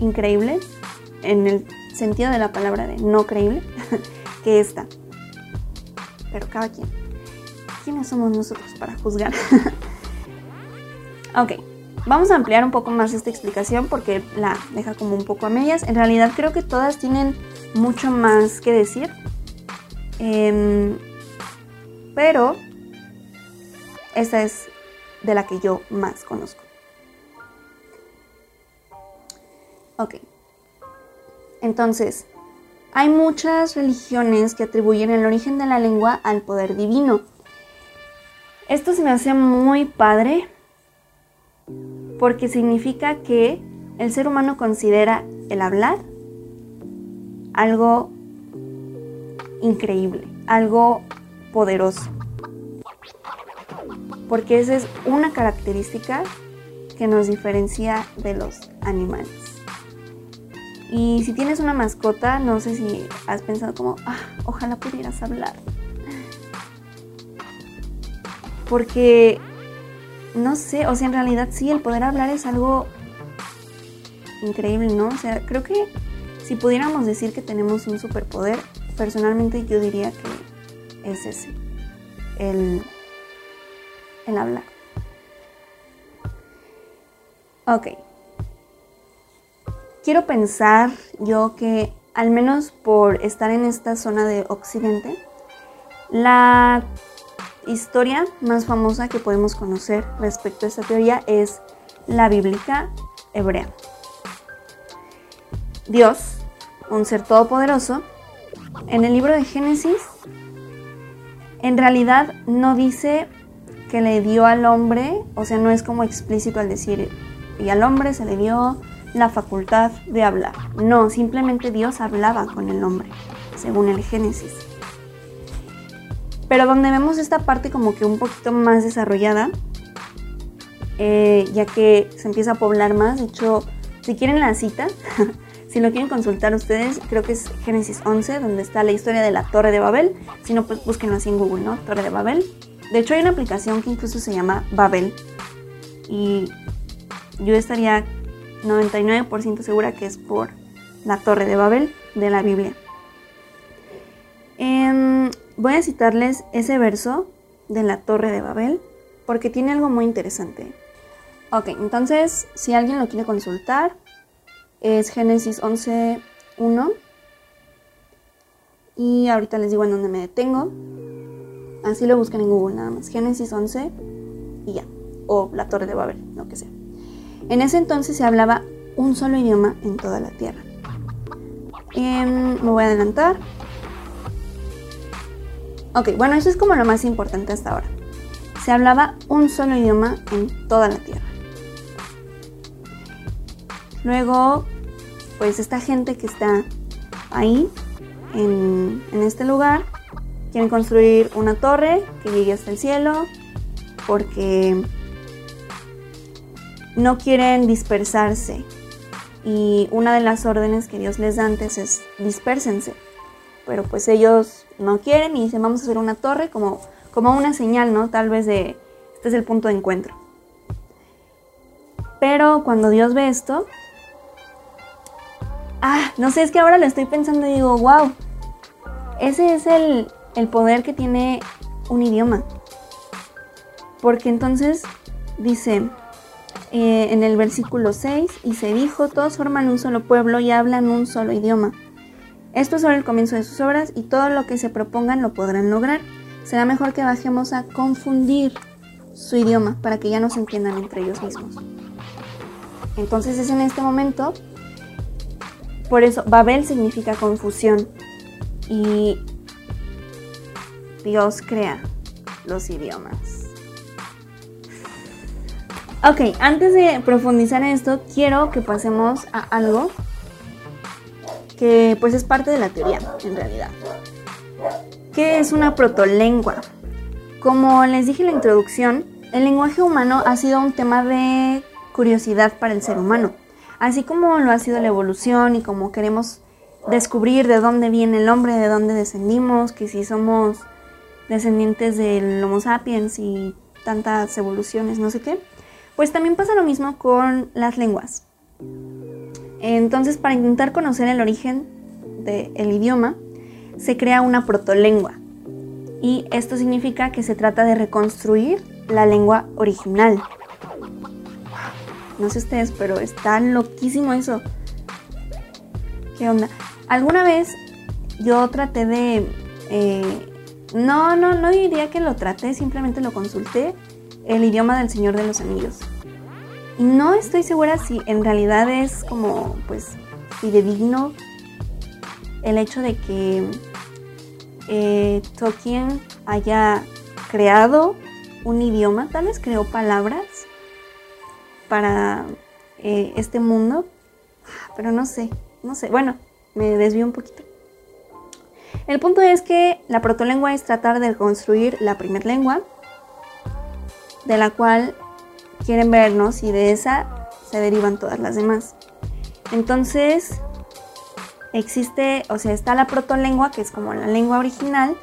increíbles, 0.00 0.66
en 1.22 1.46
el 1.46 1.66
sentido 1.94 2.30
de 2.30 2.38
la 2.38 2.50
palabra 2.50 2.86
de 2.86 2.96
no 2.96 3.26
creíble, 3.26 3.62
que 4.44 4.58
esta. 4.58 4.86
Pero 6.32 6.46
cada 6.48 6.70
quien. 6.70 6.88
¿Quiénes 7.84 8.08
somos 8.08 8.34
nosotros 8.34 8.72
para 8.78 8.96
juzgar? 8.98 9.32
ok, 11.36 11.52
vamos 12.06 12.30
a 12.30 12.36
ampliar 12.36 12.64
un 12.64 12.70
poco 12.70 12.90
más 12.90 13.12
esta 13.12 13.30
explicación 13.30 13.88
porque 13.88 14.22
la 14.36 14.56
deja 14.72 14.94
como 14.94 15.14
un 15.14 15.24
poco 15.24 15.46
a 15.46 15.50
medias. 15.50 15.82
En 15.82 15.94
realidad 15.94 16.32
creo 16.34 16.52
que 16.52 16.62
todas 16.62 16.98
tienen 16.98 17.36
mucho 17.74 18.10
más 18.10 18.60
que 18.60 18.72
decir. 18.72 19.10
Em, 20.18 20.98
pero 22.14 22.56
esta 24.14 24.42
es 24.42 24.68
de 25.22 25.34
la 25.34 25.46
que 25.46 25.60
yo 25.60 25.82
más 25.90 26.24
conozco. 26.24 26.62
Ok. 29.96 30.16
Entonces, 31.62 32.26
hay 32.92 33.08
muchas 33.08 33.76
religiones 33.76 34.54
que 34.54 34.64
atribuyen 34.64 35.10
el 35.10 35.26
origen 35.26 35.58
de 35.58 35.66
la 35.66 35.78
lengua 35.78 36.20
al 36.22 36.42
poder 36.42 36.76
divino. 36.76 37.20
Esto 38.68 38.94
se 38.94 39.02
me 39.02 39.10
hace 39.10 39.34
muy 39.34 39.84
padre 39.84 40.48
porque 42.18 42.48
significa 42.48 43.16
que 43.22 43.60
el 43.98 44.12
ser 44.12 44.28
humano 44.28 44.56
considera 44.56 45.24
el 45.48 45.62
hablar 45.62 45.98
algo 47.54 48.10
increíble, 49.62 50.26
algo 50.46 51.02
poderoso. 51.52 52.10
Porque 54.28 54.60
esa 54.60 54.76
es 54.76 54.86
una 55.06 55.32
característica 55.32 56.22
que 56.96 57.06
nos 57.06 57.26
diferencia 57.26 58.06
de 58.22 58.34
los 58.34 58.70
animales. 58.82 59.28
Y 60.92 61.22
si 61.24 61.32
tienes 61.32 61.60
una 61.60 61.72
mascota, 61.72 62.38
no 62.38 62.60
sé 62.60 62.74
si 62.76 63.06
has 63.26 63.42
pensado 63.42 63.74
como, 63.74 63.96
ah, 64.06 64.18
ojalá 64.44 64.76
pudieras 64.76 65.22
hablar. 65.22 65.54
Porque, 68.68 69.40
no 70.34 70.56
sé, 70.56 70.86
o 70.86 70.94
sea, 70.94 71.06
en 71.06 71.12
realidad 71.12 71.48
sí, 71.50 71.70
el 71.70 71.80
poder 71.80 72.02
hablar 72.02 72.30
es 72.30 72.46
algo 72.46 72.86
increíble, 74.42 74.88
¿no? 74.88 75.08
O 75.08 75.16
sea, 75.16 75.44
creo 75.46 75.62
que 75.62 75.86
si 76.44 76.56
pudiéramos 76.56 77.06
decir 77.06 77.32
que 77.32 77.42
tenemos 77.42 77.86
un 77.86 77.98
superpoder, 77.98 78.58
personalmente 78.96 79.66
yo 79.66 79.80
diría 79.80 80.12
que 80.12 81.10
es 81.10 81.26
ese, 81.26 81.48
el, 82.38 82.82
el 84.26 84.38
hablar. 84.38 84.64
Ok. 87.66 87.88
Quiero 90.02 90.26
pensar 90.26 90.90
yo 91.18 91.54
que 91.56 91.92
al 92.14 92.30
menos 92.30 92.72
por 92.72 93.22
estar 93.22 93.50
en 93.50 93.64
esta 93.64 93.96
zona 93.96 94.26
de 94.26 94.44
Occidente, 94.48 95.16
la 96.10 96.82
historia 97.66 98.24
más 98.40 98.66
famosa 98.66 99.08
que 99.08 99.18
podemos 99.18 99.54
conocer 99.54 100.04
respecto 100.18 100.66
a 100.66 100.68
esta 100.68 100.82
teoría 100.82 101.22
es 101.26 101.60
la 102.06 102.28
bíblica 102.28 102.90
hebrea. 103.34 103.68
Dios, 105.86 106.38
un 106.88 107.04
ser 107.04 107.22
todopoderoso, 107.22 108.02
en 108.86 109.04
el 109.04 109.12
libro 109.12 109.34
de 109.34 109.44
Génesis, 109.44 110.02
en 111.62 111.76
realidad 111.76 112.34
no 112.46 112.74
dice 112.74 113.28
que 113.90 114.00
le 114.00 114.20
dio 114.20 114.46
al 114.46 114.64
hombre, 114.64 115.22
o 115.34 115.44
sea, 115.44 115.58
no 115.58 115.70
es 115.70 115.82
como 115.82 116.04
explícito 116.04 116.60
al 116.60 116.68
decir, 116.68 117.10
y 117.58 117.68
al 117.68 117.82
hombre 117.82 118.14
se 118.14 118.24
le 118.24 118.36
dio 118.36 118.80
la 119.14 119.28
facultad 119.28 119.90
de 120.06 120.22
hablar. 120.22 120.54
No, 120.76 121.10
simplemente 121.10 121.70
Dios 121.70 122.00
hablaba 122.00 122.46
con 122.46 122.68
el 122.68 122.82
hombre, 122.84 123.08
según 123.56 123.88
el 123.88 124.02
Génesis. 124.02 124.69
Pero 126.50 126.66
donde 126.66 126.90
vemos 126.90 127.16
esta 127.16 127.38
parte 127.38 127.70
como 127.70 127.94
que 127.94 128.04
un 128.04 128.18
poquito 128.18 128.50
más 128.50 128.82
desarrollada, 128.82 129.50
eh, 130.98 131.48
ya 131.54 131.64
que 131.64 132.10
se 132.16 132.26
empieza 132.26 132.50
a 132.50 132.54
poblar 132.56 132.92
más, 132.92 133.20
de 133.20 133.26
hecho, 133.26 133.64
si 134.00 134.16
quieren 134.16 134.40
la 134.40 134.52
cita, 134.54 134.88
si 135.68 135.78
lo 135.78 135.92
quieren 135.92 136.08
consultar 136.08 136.52
ustedes, 136.52 136.98
creo 137.08 137.22
que 137.22 137.34
es 137.34 137.52
Génesis 137.64 138.02
11, 138.04 138.40
donde 138.40 138.62
está 138.62 138.82
la 138.82 138.90
historia 138.90 139.22
de 139.22 139.30
la 139.30 139.44
Torre 139.44 139.70
de 139.70 139.78
Babel. 139.78 140.16
Si 140.42 140.52
no, 140.52 140.66
pues 140.66 140.84
búsquenlo 140.84 141.14
así 141.14 141.28
en 141.28 141.38
Google, 141.38 141.62
¿no? 141.62 141.78
Torre 141.86 142.02
de 142.02 142.10
Babel. 142.10 142.44
De 142.92 142.98
hecho, 142.98 143.14
hay 143.14 143.20
una 143.20 143.30
aplicación 143.30 143.80
que 143.80 143.90
incluso 143.90 144.18
se 144.18 144.34
llama 144.34 144.64
Babel. 144.72 145.14
Y 146.08 146.46
yo 147.38 147.54
estaría 147.54 148.04
99% 148.64 149.62
segura 149.62 149.92
que 149.92 150.06
es 150.06 150.18
por 150.18 150.50
la 151.04 151.16
Torre 151.18 151.46
de 151.46 151.54
Babel 151.54 151.94
de 152.16 152.28
la 152.28 152.42
Biblia. 152.42 152.72
Em, 154.58 155.09
voy 155.60 155.74
a 155.74 155.82
citarles 155.82 156.44
ese 156.54 156.78
verso 156.78 157.26
de 157.68 157.82
la 157.82 158.00
Torre 158.00 158.32
de 158.32 158.40
Babel 158.40 158.80
porque 159.26 159.50
tiene 159.50 159.72
algo 159.72 159.90
muy 159.90 160.06
interesante. 160.06 160.72
Ok, 161.52 161.68
entonces 161.68 162.48
si 162.54 162.72
alguien 162.72 162.98
lo 162.98 163.08
quiere 163.08 163.26
consultar, 163.26 163.94
es 164.80 165.10
Génesis 165.10 165.60
11.1 165.60 166.92
y 168.96 169.28
ahorita 169.28 169.58
les 169.58 169.70
digo 169.70 169.84
en 169.84 169.90
dónde 169.90 170.08
me 170.08 170.20
detengo. 170.20 170.72
Así 171.84 172.06
lo 172.06 172.16
buscan 172.16 172.40
en 172.40 172.48
Google 172.48 172.76
nada 172.76 172.90
más. 172.90 173.08
Génesis 173.08 173.52
11 173.52 173.90
y 174.64 174.72
ya. 174.72 174.84
O 175.26 175.50
la 175.52 175.68
Torre 175.68 175.86
de 175.86 175.94
Babel, 175.94 176.22
lo 176.36 176.48
que 176.48 176.56
sea. 176.56 176.68
En 177.50 177.60
ese 177.60 177.76
entonces 177.76 178.16
se 178.16 178.24
hablaba 178.24 178.62
un 178.96 179.14
solo 179.14 179.36
idioma 179.36 179.76
en 179.82 179.98
toda 179.98 180.20
la 180.20 180.30
tierra. 180.30 180.62
Em, 181.94 182.54
me 182.62 182.70
voy 182.70 182.84
a 182.84 182.86
adelantar. 182.86 183.36
Ok, 185.94 186.16
bueno, 186.16 186.34
eso 186.34 186.48
es 186.48 186.56
como 186.56 186.74
lo 186.76 186.84
más 186.84 187.04
importante 187.04 187.52
hasta 187.52 187.70
ahora. 187.70 187.86
Se 188.64 188.70
hablaba 188.70 189.16
un 189.28 189.48
solo 189.48 189.76
idioma 189.76 190.16
en 190.30 190.68
toda 190.68 190.88
la 190.88 190.96
tierra. 190.96 191.22
Luego, 194.04 194.66
pues 195.38 195.58
esta 195.58 195.80
gente 195.80 196.16
que 196.16 196.26
está 196.26 196.64
ahí, 197.30 197.68
en, 198.34 199.02
en 199.12 199.22
este 199.22 199.44
lugar, 199.44 199.84
quieren 200.52 200.68
construir 200.68 201.30
una 201.34 201.54
torre 201.54 202.04
que 202.22 202.30
llegue 202.30 202.52
hasta 202.52 202.70
el 202.70 202.78
cielo, 202.78 203.26
porque 204.06 204.84
no 206.96 207.18
quieren 207.18 207.66
dispersarse. 207.66 208.64
Y 209.44 209.88
una 209.90 210.14
de 210.14 210.20
las 210.20 210.46
órdenes 210.46 210.86
que 210.86 210.98
Dios 210.98 211.18
les 211.18 211.36
da 211.36 211.46
antes 211.46 211.78
es 211.78 212.02
dispersense. 212.18 212.94
Pero 213.66 213.82
pues 213.84 214.06
ellos 214.08 214.59
no 214.80 214.98
quieren 214.98 215.36
y 215.36 215.44
dicen 215.44 215.62
vamos 215.62 215.80
a 215.80 215.84
hacer 215.84 215.98
una 215.98 216.14
torre 216.14 216.50
como, 216.50 216.80
como 217.12 217.36
una 217.36 217.52
señal, 217.52 217.92
¿no? 217.92 218.08
Tal 218.08 218.28
vez 218.28 218.46
de 218.46 218.76
este 219.16 219.28
es 219.28 219.34
el 219.34 219.44
punto 219.44 219.68
de 219.68 219.74
encuentro. 219.74 220.14
Pero 222.18 222.62
cuando 222.64 222.88
Dios 222.90 223.14
ve 223.14 223.28
esto, 223.28 223.66
ah, 225.82 226.12
no 226.16 226.30
sé, 226.30 226.42
es 226.42 226.50
que 226.50 226.58
ahora 226.58 226.78
lo 226.78 226.86
estoy 226.86 227.04
pensando 227.04 227.46
y 227.46 227.54
digo, 227.54 227.76
wow, 227.76 228.12
ese 229.20 229.54
es 229.54 229.66
el, 229.66 230.10
el 230.36 230.48
poder 230.48 230.82
que 230.82 230.92
tiene 230.92 231.40
un 231.90 232.02
idioma. 232.02 232.42
Porque 234.00 234.30
entonces 234.30 234.84
dice, 235.36 235.90
eh, 236.72 237.08
en 237.10 237.22
el 237.22 237.36
versículo 237.36 237.92
6, 237.92 238.30
y 238.44 238.54
se 238.54 238.72
dijo, 238.72 239.08
todos 239.08 239.36
forman 239.36 239.68
un 239.68 239.78
solo 239.78 240.02
pueblo 240.04 240.40
y 240.40 240.50
hablan 240.50 240.88
un 240.88 241.06
solo 241.06 241.32
idioma. 241.32 241.72
Esto 242.52 242.76
es 242.76 242.82
solo 242.82 242.94
el 242.94 243.04
comienzo 243.04 243.36
de 243.36 243.44
sus 243.44 243.60
obras 243.60 243.92
y 243.94 244.02
todo 244.02 244.28
lo 244.28 244.46
que 244.46 244.58
se 244.58 244.70
propongan 244.70 245.22
lo 245.22 245.34
podrán 245.34 245.70
lograr. 245.70 246.00
Será 246.44 246.64
mejor 246.64 246.92
que 246.92 247.02
bajemos 247.02 247.52
a 247.52 247.64
confundir 247.64 248.52
su 249.14 249.36
idioma 249.36 249.76
para 249.82 249.98
que 249.98 250.10
ya 250.10 250.18
no 250.18 250.30
se 250.30 250.40
entiendan 250.40 250.78
entre 250.78 251.02
ellos 251.02 251.22
mismos. 251.22 251.56
Entonces 252.96 253.38
es 253.38 253.50
en 253.50 253.60
este 253.60 253.82
momento, 253.82 254.34
por 255.88 256.02
eso 256.02 256.24
Babel 256.26 256.66
significa 256.66 257.14
confusión 257.14 257.88
y 258.68 259.18
Dios 261.04 261.40
crea 261.42 261.80
los 262.46 262.68
idiomas. 262.68 263.46
Ok, 266.02 266.34
antes 266.40 266.74
de 266.74 267.00
profundizar 267.04 267.62
en 267.62 267.68
esto, 267.68 268.00
quiero 268.12 268.50
que 268.50 268.62
pasemos 268.62 269.26
a 269.32 269.40
algo 269.40 269.90
que 271.60 271.94
pues 272.00 272.14
es 272.14 272.24
parte 272.24 272.50
de 272.50 272.58
la 272.58 272.70
teoría 272.70 272.98
en 273.22 273.36
realidad. 273.36 273.68
¿Qué 275.12 275.38
es 275.38 275.52
una 275.52 275.74
protolengua? 275.74 276.62
Como 277.40 277.84
les 277.84 278.06
dije 278.06 278.22
en 278.22 278.28
la 278.28 278.32
introducción, 278.32 279.04
el 279.34 279.44
lenguaje 279.44 279.82
humano 279.82 280.22
ha 280.24 280.36
sido 280.36 280.58
un 280.58 280.72
tema 280.72 281.04
de 281.04 281.62
curiosidad 281.92 282.54
para 282.58 282.72
el 282.72 282.80
ser 282.80 282.96
humano, 282.96 283.32
así 283.78 284.04
como 284.04 284.38
lo 284.38 284.50
ha 284.50 284.58
sido 284.58 284.80
la 284.80 284.88
evolución 284.88 285.54
y 285.54 285.60
como 285.60 285.92
queremos 285.92 286.40
descubrir 286.88 287.46
de 287.46 287.60
dónde 287.60 287.90
viene 287.90 288.22
el 288.22 288.30
hombre, 288.30 288.54
de 288.54 288.68
dónde 288.68 288.94
descendimos, 288.94 289.72
que 289.72 289.86
si 289.86 290.02
somos 290.04 290.60
descendientes 291.28 291.98
del 291.98 292.42
Homo 292.42 292.60
sapiens 292.62 293.18
y 293.18 293.54
tantas 293.84 294.36
evoluciones, 294.38 294.98
no 294.98 295.10
sé 295.10 295.20
qué, 295.20 295.38
pues 295.94 296.10
también 296.10 296.36
pasa 296.36 296.54
lo 296.54 296.64
mismo 296.64 296.96
con 296.96 297.50
las 297.52 297.76
lenguas. 297.76 298.24
Entonces, 299.60 300.16
para 300.16 300.34
intentar 300.34 300.72
conocer 300.72 301.08
el 301.08 301.20
origen 301.20 301.66
del 302.24 302.72
idioma, 302.72 303.14
se 303.76 303.96
crea 303.96 304.20
una 304.20 304.46
protolengua. 304.46 305.14
Y 306.02 306.26
esto 306.30 306.56
significa 306.56 307.12
que 307.12 307.22
se 307.22 307.34
trata 307.34 307.64
de 307.64 307.74
reconstruir 307.74 308.62
la 308.88 309.06
lengua 309.06 309.46
original. 309.56 310.22
No 312.18 312.30
sé 312.30 312.38
ustedes, 312.38 312.72
pero 312.72 312.98
está 313.00 313.40
loquísimo 313.40 314.12
eso. 314.12 314.42
¿Qué 316.18 316.28
onda? 316.28 316.48
Alguna 316.88 317.22
vez 317.22 317.54
yo 318.18 318.48
traté 318.48 318.86
de... 318.86 319.26
Eh, 319.70 320.26
no, 320.74 321.16
no, 321.16 321.34
no 321.34 321.50
diría 321.50 321.90
que 321.90 322.00
lo 322.00 322.16
traté, 322.16 322.54
simplemente 322.54 323.00
lo 323.00 323.12
consulté. 323.12 323.74
El 324.26 324.44
idioma 324.44 324.78
del 324.78 324.90
Señor 324.90 325.16
de 325.16 325.26
los 325.26 325.40
Anillos. 325.40 325.80
No 326.80 327.12
estoy 327.12 327.42
segura 327.42 327.76
si 327.76 328.00
en 328.06 328.24
realidad 328.24 328.70
es 328.70 329.04
como, 329.04 329.54
pues, 329.68 329.88
fidedigno 330.40 331.12
el 332.42 332.56
hecho 332.56 332.80
de 332.80 332.96
que 332.96 333.50
eh, 334.66 335.20
Tolkien 335.38 336.00
haya 336.24 336.82
creado 337.30 337.96
un 338.44 338.62
idioma, 338.62 339.10
tal 339.12 339.26
vez 339.26 339.38
creó 339.40 339.64
palabras 339.64 340.24
para 341.68 342.24
eh, 342.78 343.12
este 343.14 343.40
mundo, 343.40 343.84
pero 344.74 344.90
no 344.90 345.04
sé, 345.04 345.28
no 345.62 345.74
sé, 345.74 345.90
bueno, 345.90 346.16
me 346.54 346.78
desvío 346.78 347.04
un 347.04 347.12
poquito. 347.12 347.42
El 348.86 349.00
punto 349.00 349.20
es 349.20 349.42
que 349.42 349.82
la 349.88 350.00
protolengua 350.00 350.54
es 350.54 350.64
tratar 350.64 350.98
de 350.98 351.14
construir 351.14 351.76
la 351.80 351.98
primer 351.98 352.24
lengua, 352.24 352.62
de 354.24 354.38
la 354.38 354.48
cual 354.48 354.94
quieren 355.64 355.90
vernos 355.90 356.42
y 356.42 356.52
de 356.52 356.72
esa 356.72 357.28
se 357.50 357.60
derivan 357.60 357.98
todas 357.98 358.18
las 358.18 358.36
demás. 358.36 358.74
Entonces, 359.52 360.40
existe, 361.52 362.22
o 362.28 362.38
sea, 362.38 362.52
está 362.52 362.74
la 362.74 362.86
protolengua, 362.86 363.50
que 363.50 363.60
es 363.60 363.70
como 363.70 363.94
la 363.94 364.06
lengua 364.06 364.38
original, 364.38 364.96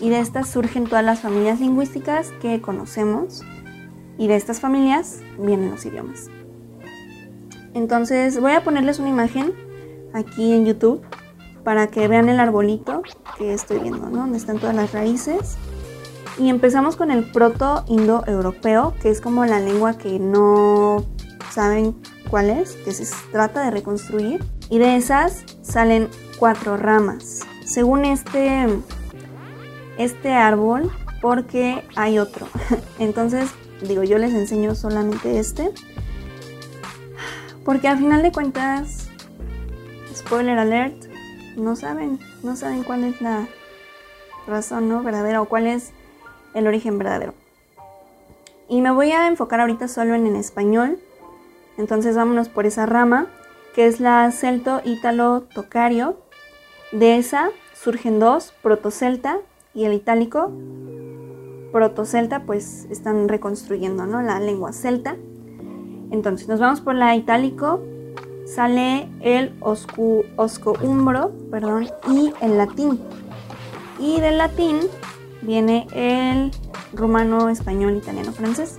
y 0.00 0.10
de 0.10 0.18
estas 0.18 0.48
surgen 0.48 0.84
todas 0.84 1.04
las 1.04 1.20
familias 1.20 1.60
lingüísticas 1.60 2.32
que 2.40 2.60
conocemos, 2.60 3.42
y 4.18 4.26
de 4.26 4.36
estas 4.36 4.60
familias 4.60 5.20
vienen 5.38 5.70
los 5.70 5.84
idiomas. 5.86 6.28
Entonces, 7.74 8.40
voy 8.40 8.52
a 8.52 8.64
ponerles 8.64 8.98
una 8.98 9.08
imagen 9.08 9.52
aquí 10.12 10.52
en 10.52 10.66
YouTube 10.66 11.02
para 11.64 11.86
que 11.86 12.08
vean 12.08 12.28
el 12.28 12.40
arbolito 12.40 13.02
que 13.38 13.54
estoy 13.54 13.78
viendo, 13.78 14.10
¿no? 14.10 14.18
Donde 14.18 14.38
están 14.38 14.58
todas 14.58 14.74
las 14.74 14.92
raíces. 14.92 15.56
Y 16.38 16.48
empezamos 16.48 16.96
con 16.96 17.10
el 17.10 17.24
proto-indoeuropeo, 17.24 18.94
que 19.00 19.10
es 19.10 19.20
como 19.20 19.44
la 19.44 19.60
lengua 19.60 19.98
que 19.98 20.18
no 20.18 21.04
saben 21.50 21.94
cuál 22.30 22.48
es, 22.50 22.72
que 22.72 22.92
se 22.92 23.06
trata 23.30 23.62
de 23.64 23.70
reconstruir. 23.70 24.44
Y 24.70 24.78
de 24.78 24.96
esas 24.96 25.44
salen 25.60 26.08
cuatro 26.38 26.76
ramas. 26.76 27.40
Según 27.64 28.04
este, 28.04 28.66
este 29.98 30.32
árbol, 30.32 30.90
porque 31.20 31.84
hay 31.94 32.18
otro. 32.18 32.46
Entonces, 32.98 33.50
digo, 33.86 34.02
yo 34.02 34.16
les 34.18 34.32
enseño 34.32 34.74
solamente 34.74 35.38
este. 35.38 35.70
Porque 37.64 37.88
al 37.88 37.98
final 37.98 38.22
de 38.22 38.32
cuentas, 38.32 39.08
spoiler 40.14 40.58
alert, 40.58 40.96
no 41.56 41.76
saben, 41.76 42.18
no 42.42 42.56
saben 42.56 42.82
cuál 42.82 43.04
es 43.04 43.20
la 43.20 43.46
razón 44.46 44.88
¿no? 44.88 45.02
verdadera 45.02 45.42
o 45.42 45.44
cuál 45.44 45.66
es 45.66 45.92
el 46.54 46.66
origen 46.66 46.98
verdadero. 46.98 47.34
Y 48.68 48.80
me 48.80 48.90
voy 48.90 49.12
a 49.12 49.26
enfocar 49.26 49.60
ahorita 49.60 49.88
solo 49.88 50.14
en 50.14 50.26
el 50.26 50.36
español. 50.36 50.98
Entonces 51.76 52.16
vámonos 52.16 52.48
por 52.48 52.66
esa 52.66 52.86
rama, 52.86 53.26
que 53.74 53.86
es 53.86 54.00
la 54.00 54.30
celto-ítalo-tocario. 54.30 56.16
De 56.92 57.16
esa 57.16 57.50
surgen 57.74 58.18
dos, 58.18 58.54
protocelta 58.62 59.38
y 59.74 59.84
el 59.84 59.92
itálico. 59.92 60.50
Protocelta 61.72 62.44
pues 62.44 62.86
están 62.90 63.28
reconstruyendo 63.28 64.06
¿no? 64.06 64.22
la 64.22 64.40
lengua 64.40 64.72
celta. 64.72 65.16
Entonces 66.10 66.48
nos 66.48 66.60
vamos 66.60 66.80
por 66.82 66.94
la 66.94 67.16
itálico, 67.16 67.80
sale 68.46 69.08
el 69.20 69.54
osco-umbro 69.60 71.32
perdón, 71.50 71.88
y 72.10 72.32
el 72.40 72.58
latín. 72.58 73.00
Y 73.98 74.20
del 74.20 74.38
latín 74.38 74.80
viene 75.42 75.86
el 75.92 76.50
rumano, 76.92 77.48
español, 77.48 77.96
italiano, 77.96 78.32
francés, 78.32 78.78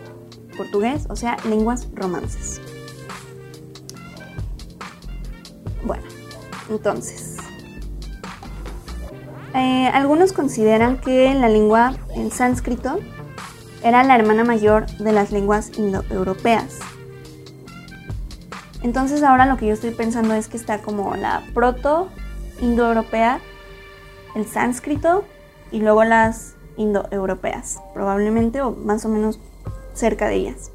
portugués, 0.58 1.06
o 1.10 1.15
sea, 1.15 1.38
lenguas 1.47 1.88
romances. 1.93 2.62
Bueno, 5.86 6.04
entonces, 6.69 7.38
eh, 9.54 9.88
algunos 9.93 10.34
consideran 10.34 10.97
que 10.97 11.34
la 11.36 11.49
lengua 11.49 11.95
en 12.15 12.32
sánscrito 12.32 12.99
era 13.84 14.04
la 14.04 14.15
hermana 14.15 14.43
mayor 14.43 14.88
de 14.97 15.12
las 15.12 15.32
lenguas 15.32 15.78
indoeuropeas. 15.78 16.80
Entonces 18.82 19.23
ahora 19.23 19.45
lo 19.45 19.58
que 19.58 19.67
yo 19.67 19.73
estoy 19.73 19.91
pensando 19.91 20.34
es 20.34 20.47
que 20.47 20.58
está 20.58 20.80
como 20.80 21.15
la 21.15 21.43
proto-indoeuropea, 21.54 23.39
el 24.36 24.45
sánscrito 24.45 25.23
y 25.74 25.80
luego 25.80 26.06
las 26.06 26.56
indoeuropeas, 26.78 27.82
probablemente 27.94 28.62
o 28.62 28.72
más 28.72 29.04
o 29.04 29.10
menos 29.10 29.40
cerca 29.94 30.28
de 30.28 30.36
ellas. 30.36 30.72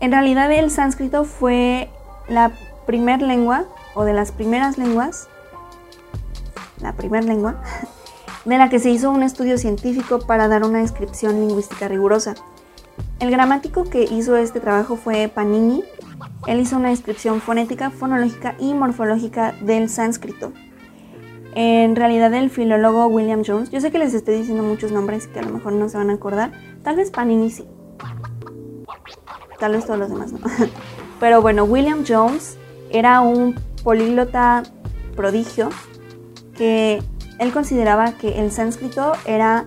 En 0.00 0.10
realidad 0.10 0.50
el 0.50 0.70
sánscrito 0.70 1.24
fue 1.24 1.90
la 2.28 2.52
primer 2.86 3.20
lengua 3.20 3.66
o 3.94 4.04
de 4.04 4.14
las 4.14 4.32
primeras 4.32 4.78
lenguas, 4.78 5.28
la 6.80 6.94
primera 6.94 7.24
lengua, 7.24 7.62
de 8.46 8.56
la 8.56 8.70
que 8.70 8.78
se 8.78 8.90
hizo 8.90 9.10
un 9.10 9.22
estudio 9.22 9.58
científico 9.58 10.20
para 10.20 10.48
dar 10.48 10.64
una 10.64 10.78
descripción 10.78 11.38
lingüística 11.46 11.86
rigurosa. 11.86 12.34
El 13.18 13.30
gramático 13.30 13.84
que 13.84 14.04
hizo 14.04 14.38
este 14.38 14.60
trabajo 14.60 14.96
fue 14.96 15.28
Panini. 15.28 15.84
Él 16.46 16.60
hizo 16.60 16.76
una 16.76 16.88
descripción 16.88 17.42
fonética, 17.42 17.90
fonológica 17.90 18.54
y 18.58 18.72
morfológica 18.72 19.52
del 19.60 19.90
sánscrito. 19.90 20.52
En 21.54 21.96
realidad 21.96 22.32
el 22.34 22.48
filólogo 22.48 23.06
William 23.06 23.42
Jones, 23.44 23.70
yo 23.70 23.80
sé 23.80 23.90
que 23.90 23.98
les 23.98 24.14
estoy 24.14 24.36
diciendo 24.36 24.62
muchos 24.62 24.92
nombres 24.92 25.26
que 25.26 25.40
a 25.40 25.42
lo 25.42 25.50
mejor 25.50 25.72
no 25.72 25.88
se 25.88 25.96
van 25.96 26.10
a 26.10 26.14
acordar, 26.14 26.52
tal 26.84 26.96
vez 26.96 27.10
Panini 27.10 27.50
sí, 27.50 27.64
tal 29.58 29.72
vez 29.72 29.84
todos 29.84 29.98
los 29.98 30.10
demás 30.10 30.32
no. 30.32 30.38
Pero 31.20 31.42
bueno, 31.42 31.64
William 31.64 32.04
Jones 32.06 32.56
era 32.90 33.20
un 33.20 33.54
políglota 33.82 34.62
prodigio 35.16 35.70
que 36.56 37.02
él 37.38 37.52
consideraba 37.52 38.12
que 38.12 38.40
el 38.40 38.52
sánscrito 38.52 39.12
era 39.26 39.66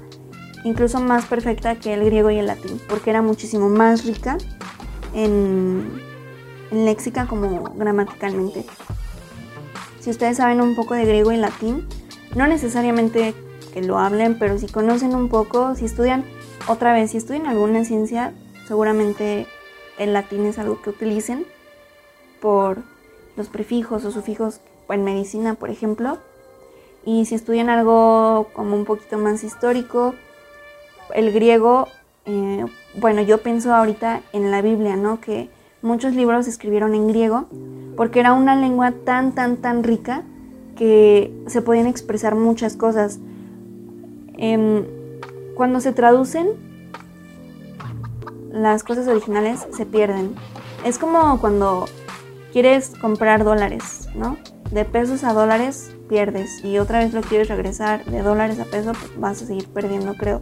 incluso 0.63 0.99
más 0.99 1.25
perfecta 1.25 1.75
que 1.75 1.93
el 1.93 2.05
griego 2.05 2.31
y 2.31 2.37
el 2.37 2.47
latín, 2.47 2.79
porque 2.87 3.09
era 3.09 3.21
muchísimo 3.21 3.67
más 3.67 4.05
rica 4.05 4.37
en, 5.13 6.01
en 6.71 6.85
léxica 6.85 7.27
como 7.27 7.63
gramaticalmente. 7.75 8.65
Si 10.03 10.09
ustedes 10.09 10.35
saben 10.35 10.59
un 10.59 10.75
poco 10.75 10.95
de 10.95 11.05
griego 11.05 11.31
y 11.31 11.37
latín, 11.37 11.87
no 12.35 12.45
necesariamente 12.45 13.33
que 13.73 13.81
lo 13.81 13.97
hablen, 13.97 14.37
pero 14.37 14.57
si 14.57 14.67
conocen 14.67 15.15
un 15.15 15.29
poco, 15.29 15.75
si 15.75 15.85
estudian 15.85 16.25
otra 16.67 16.91
vez, 16.91 17.11
si 17.11 17.17
estudian 17.17 17.47
alguna 17.47 17.85
ciencia, 17.85 18.33
seguramente 18.67 19.47
el 19.97 20.11
latín 20.11 20.45
es 20.45 20.59
algo 20.59 20.81
que 20.81 20.89
utilicen 20.89 21.45
por 22.41 22.79
los 23.37 23.47
prefijos 23.47 24.03
o 24.03 24.11
sufijos 24.11 24.59
en 24.89 25.05
medicina, 25.05 25.53
por 25.53 25.69
ejemplo. 25.69 26.17
Y 27.05 27.23
si 27.23 27.35
estudian 27.35 27.69
algo 27.69 28.49
como 28.51 28.75
un 28.75 28.83
poquito 28.83 29.17
más 29.17 29.41
histórico, 29.45 30.15
el 31.15 31.31
griego, 31.31 31.87
eh, 32.25 32.65
bueno, 32.95 33.21
yo 33.21 33.37
pienso 33.37 33.73
ahorita 33.73 34.21
en 34.33 34.51
la 34.51 34.61
Biblia, 34.61 34.97
¿no? 34.97 35.21
Que 35.21 35.49
muchos 35.83 36.15
libros 36.15 36.45
se 36.45 36.51
escribieron 36.51 36.95
en 36.95 37.07
griego 37.07 37.45
porque 37.95 38.19
era 38.19 38.33
una 38.33 38.55
lengua 38.55 38.91
tan, 39.05 39.33
tan, 39.33 39.57
tan 39.57 39.83
rica 39.83 40.23
que 40.75 41.31
se 41.45 41.61
podían 41.61 41.85
expresar 41.85 42.33
muchas 42.33 42.75
cosas. 42.75 43.19
Em, 44.37 44.85
cuando 45.55 45.79
se 45.79 45.91
traducen, 45.91 46.47
las 48.51 48.83
cosas 48.83 49.07
originales 49.07 49.67
se 49.71 49.85
pierden. 49.85 50.33
Es 50.83 50.97
como 50.97 51.39
cuando 51.39 51.85
quieres 52.51 52.93
comprar 52.99 53.43
dólares, 53.43 54.07
¿no? 54.15 54.37
De 54.71 54.85
pesos 54.85 55.23
a 55.23 55.33
dólares 55.33 55.93
pierdes 56.09 56.63
y 56.63 56.79
otra 56.79 56.99
vez 56.99 57.13
lo 57.13 57.21
quieres 57.21 57.47
regresar 57.47 58.05
de 58.05 58.21
dólares 58.21 58.59
a 58.59 58.65
pesos, 58.65 58.97
pues 58.97 59.19
vas 59.19 59.41
a 59.41 59.45
seguir 59.45 59.67
perdiendo, 59.67 60.15
creo. 60.15 60.41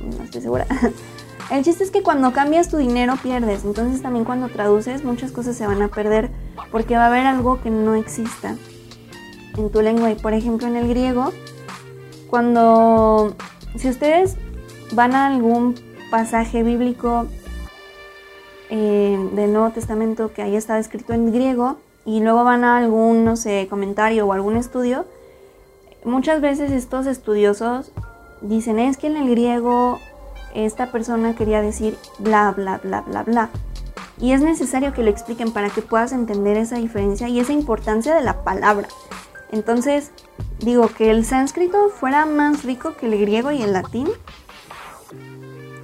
No 0.00 0.24
estoy 0.24 0.40
segura. 0.40 0.66
El 1.50 1.62
chiste 1.62 1.84
es 1.84 1.92
que 1.92 2.02
cuando 2.02 2.32
cambias 2.32 2.68
tu 2.68 2.76
dinero 2.76 3.14
pierdes, 3.22 3.64
entonces 3.64 4.02
también 4.02 4.24
cuando 4.24 4.48
traduces 4.48 5.04
muchas 5.04 5.30
cosas 5.30 5.56
se 5.56 5.66
van 5.66 5.80
a 5.80 5.88
perder 5.88 6.30
porque 6.72 6.96
va 6.96 7.04
a 7.04 7.06
haber 7.06 7.24
algo 7.26 7.62
que 7.62 7.70
no 7.70 7.94
exista 7.94 8.56
en 9.56 9.70
tu 9.70 9.80
lengua. 9.80 10.10
Y 10.10 10.16
por 10.16 10.34
ejemplo 10.34 10.66
en 10.66 10.74
el 10.74 10.88
griego, 10.88 11.32
cuando, 12.28 13.36
si 13.76 13.88
ustedes 13.88 14.36
van 14.92 15.14
a 15.14 15.28
algún 15.28 15.76
pasaje 16.10 16.64
bíblico 16.64 17.26
eh, 18.70 19.16
del 19.32 19.52
Nuevo 19.52 19.70
Testamento 19.70 20.32
que 20.32 20.42
haya 20.42 20.58
estado 20.58 20.80
escrito 20.80 21.12
en 21.12 21.32
griego 21.32 21.76
y 22.04 22.20
luego 22.20 22.42
van 22.42 22.64
a 22.64 22.76
algún, 22.76 23.24
no 23.24 23.36
sé, 23.36 23.68
comentario 23.70 24.26
o 24.26 24.32
algún 24.32 24.56
estudio, 24.56 25.06
muchas 26.04 26.40
veces 26.40 26.72
estos 26.72 27.06
estudiosos 27.06 27.92
dicen 28.40 28.80
es 28.80 28.96
que 28.96 29.06
en 29.06 29.16
el 29.16 29.30
griego 29.30 30.00
esta 30.64 30.90
persona 30.90 31.34
quería 31.34 31.60
decir 31.60 31.98
bla, 32.18 32.50
bla, 32.52 32.78
bla, 32.82 33.02
bla, 33.02 33.22
bla. 33.22 33.50
Y 34.18 34.32
es 34.32 34.40
necesario 34.40 34.94
que 34.94 35.02
lo 35.02 35.10
expliquen 35.10 35.52
para 35.52 35.68
que 35.68 35.82
puedas 35.82 36.12
entender 36.12 36.56
esa 36.56 36.76
diferencia 36.76 37.28
y 37.28 37.38
esa 37.38 37.52
importancia 37.52 38.14
de 38.14 38.24
la 38.24 38.42
palabra. 38.42 38.88
Entonces, 39.52 40.12
digo 40.58 40.88
que 40.88 41.10
el 41.10 41.24
sánscrito 41.24 41.90
fuera 41.90 42.24
más 42.24 42.64
rico 42.64 42.96
que 42.96 43.06
el 43.06 43.20
griego 43.20 43.52
y 43.52 43.62
el 43.62 43.74
latín, 43.74 44.08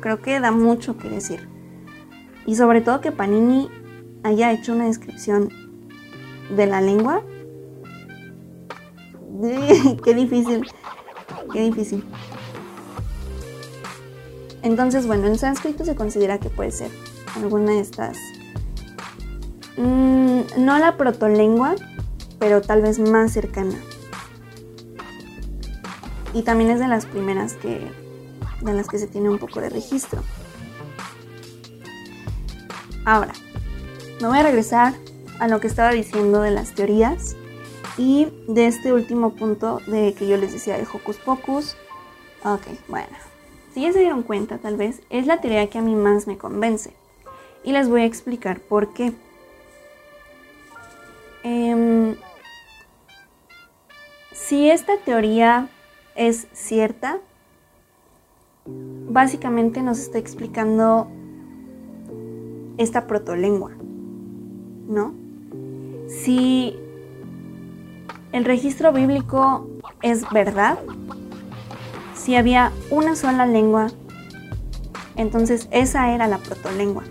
creo 0.01 0.21
que 0.21 0.41
da 0.41 0.51
mucho 0.51 0.97
que 0.97 1.11
decir. 1.11 1.49
Y 2.47 2.57
sobre 2.57 2.81
todo 2.81 3.01
que 3.01 3.13
Panini 3.13 3.69
haya 4.25 4.53
hecho 4.53 4.73
una 4.73 4.87
descripción 4.87 5.51
de 6.57 6.67
la 6.67 6.81
lengua. 6.81 7.23
qué 10.05 10.15
difícil, 10.15 10.67
qué 11.53 11.61
difícil. 11.61 12.05
Entonces, 14.63 15.07
bueno, 15.07 15.27
en 15.27 15.39
sánscrito 15.39 15.85
se 15.85 15.97
considera 15.97 16.39
que 16.39 16.49
puede 16.49 16.71
ser 16.71 16.91
alguna 17.37 17.73
de 17.73 17.81
estas. 17.81 18.17
Mm, 19.77 20.41
no 20.59 20.79
la 20.79 20.97
protolengua, 20.97 21.75
pero 22.39 22.63
tal 22.63 22.83
vez 22.83 22.99
más 22.99 23.33
cercana. 23.33 23.75
Y 26.35 26.43
también 26.43 26.71
es 26.71 26.79
de 26.79 26.89
las 26.89 27.07
primeras 27.07 27.55
que, 27.55 27.91
de 28.63 28.73
las 28.73 28.89
que 28.89 28.99
se 28.99 29.07
tiene 29.07 29.29
un 29.29 29.39
poco 29.39 29.61
de 29.61 29.69
registro. 29.69 30.23
Ahora, 33.05 33.33
me 34.21 34.29
voy 34.29 34.39
a 34.39 34.43
regresar 34.45 34.95
a 35.41 35.49
lo 35.49 35.59
que 35.59 35.67
estaba 35.67 35.91
diciendo 35.91 36.41
de 36.41 36.53
las 36.53 36.73
teorías 36.73 37.35
y 37.99 38.29
de 38.47 38.69
este 38.69 38.93
último 38.93 39.35
punto 39.35 39.81
de 39.89 40.15
que 40.15 40.29
yo 40.29 40.37
les 40.37 40.53
decía 40.53 40.79
de 40.79 40.85
Hocus 40.85 41.17
Pocus. 41.17 41.77
Ok, 42.45 42.63
bueno. 42.89 43.32
Si 43.73 43.83
ya 43.83 43.93
se 43.93 44.01
dieron 44.01 44.23
cuenta, 44.23 44.59
tal 44.59 44.77
vez, 44.77 45.03
es 45.09 45.27
la 45.27 45.41
teoría 45.41 45.69
que 45.71 45.79
a 45.79 45.83
mí 45.83 45.95
más 45.95 46.27
me 46.27 46.37
convence. 46.37 46.93
Y 47.65 47.73
les 47.73 47.89
voy 47.89 48.03
a 48.03 48.07
explicar 48.07 48.61
por 48.61 48.93
qué. 48.93 49.13
Em, 51.43 52.17
si 54.33 54.71
esta 54.71 54.99
teoría 54.99 55.69
es 56.15 56.47
cierta, 56.53 57.19
básicamente 58.67 59.83
nos 59.83 59.99
está 59.99 60.19
explicando 60.19 61.09
esta 62.77 63.07
protolengua, 63.07 63.73
¿no? 64.89 65.15
Si 66.09 66.77
el 68.33 68.45
registro 68.45 68.93
bíblico 68.93 69.69
es 70.03 70.29
verdad, 70.31 70.79
si 72.23 72.37
había 72.37 72.73
una 72.91 73.17
sola 73.17 73.47
lengua, 73.47 73.89
entonces 75.17 75.67
esa 75.73 76.13
era 76.15 76.29
la 76.29 76.39
protolengua. 76.39 77.03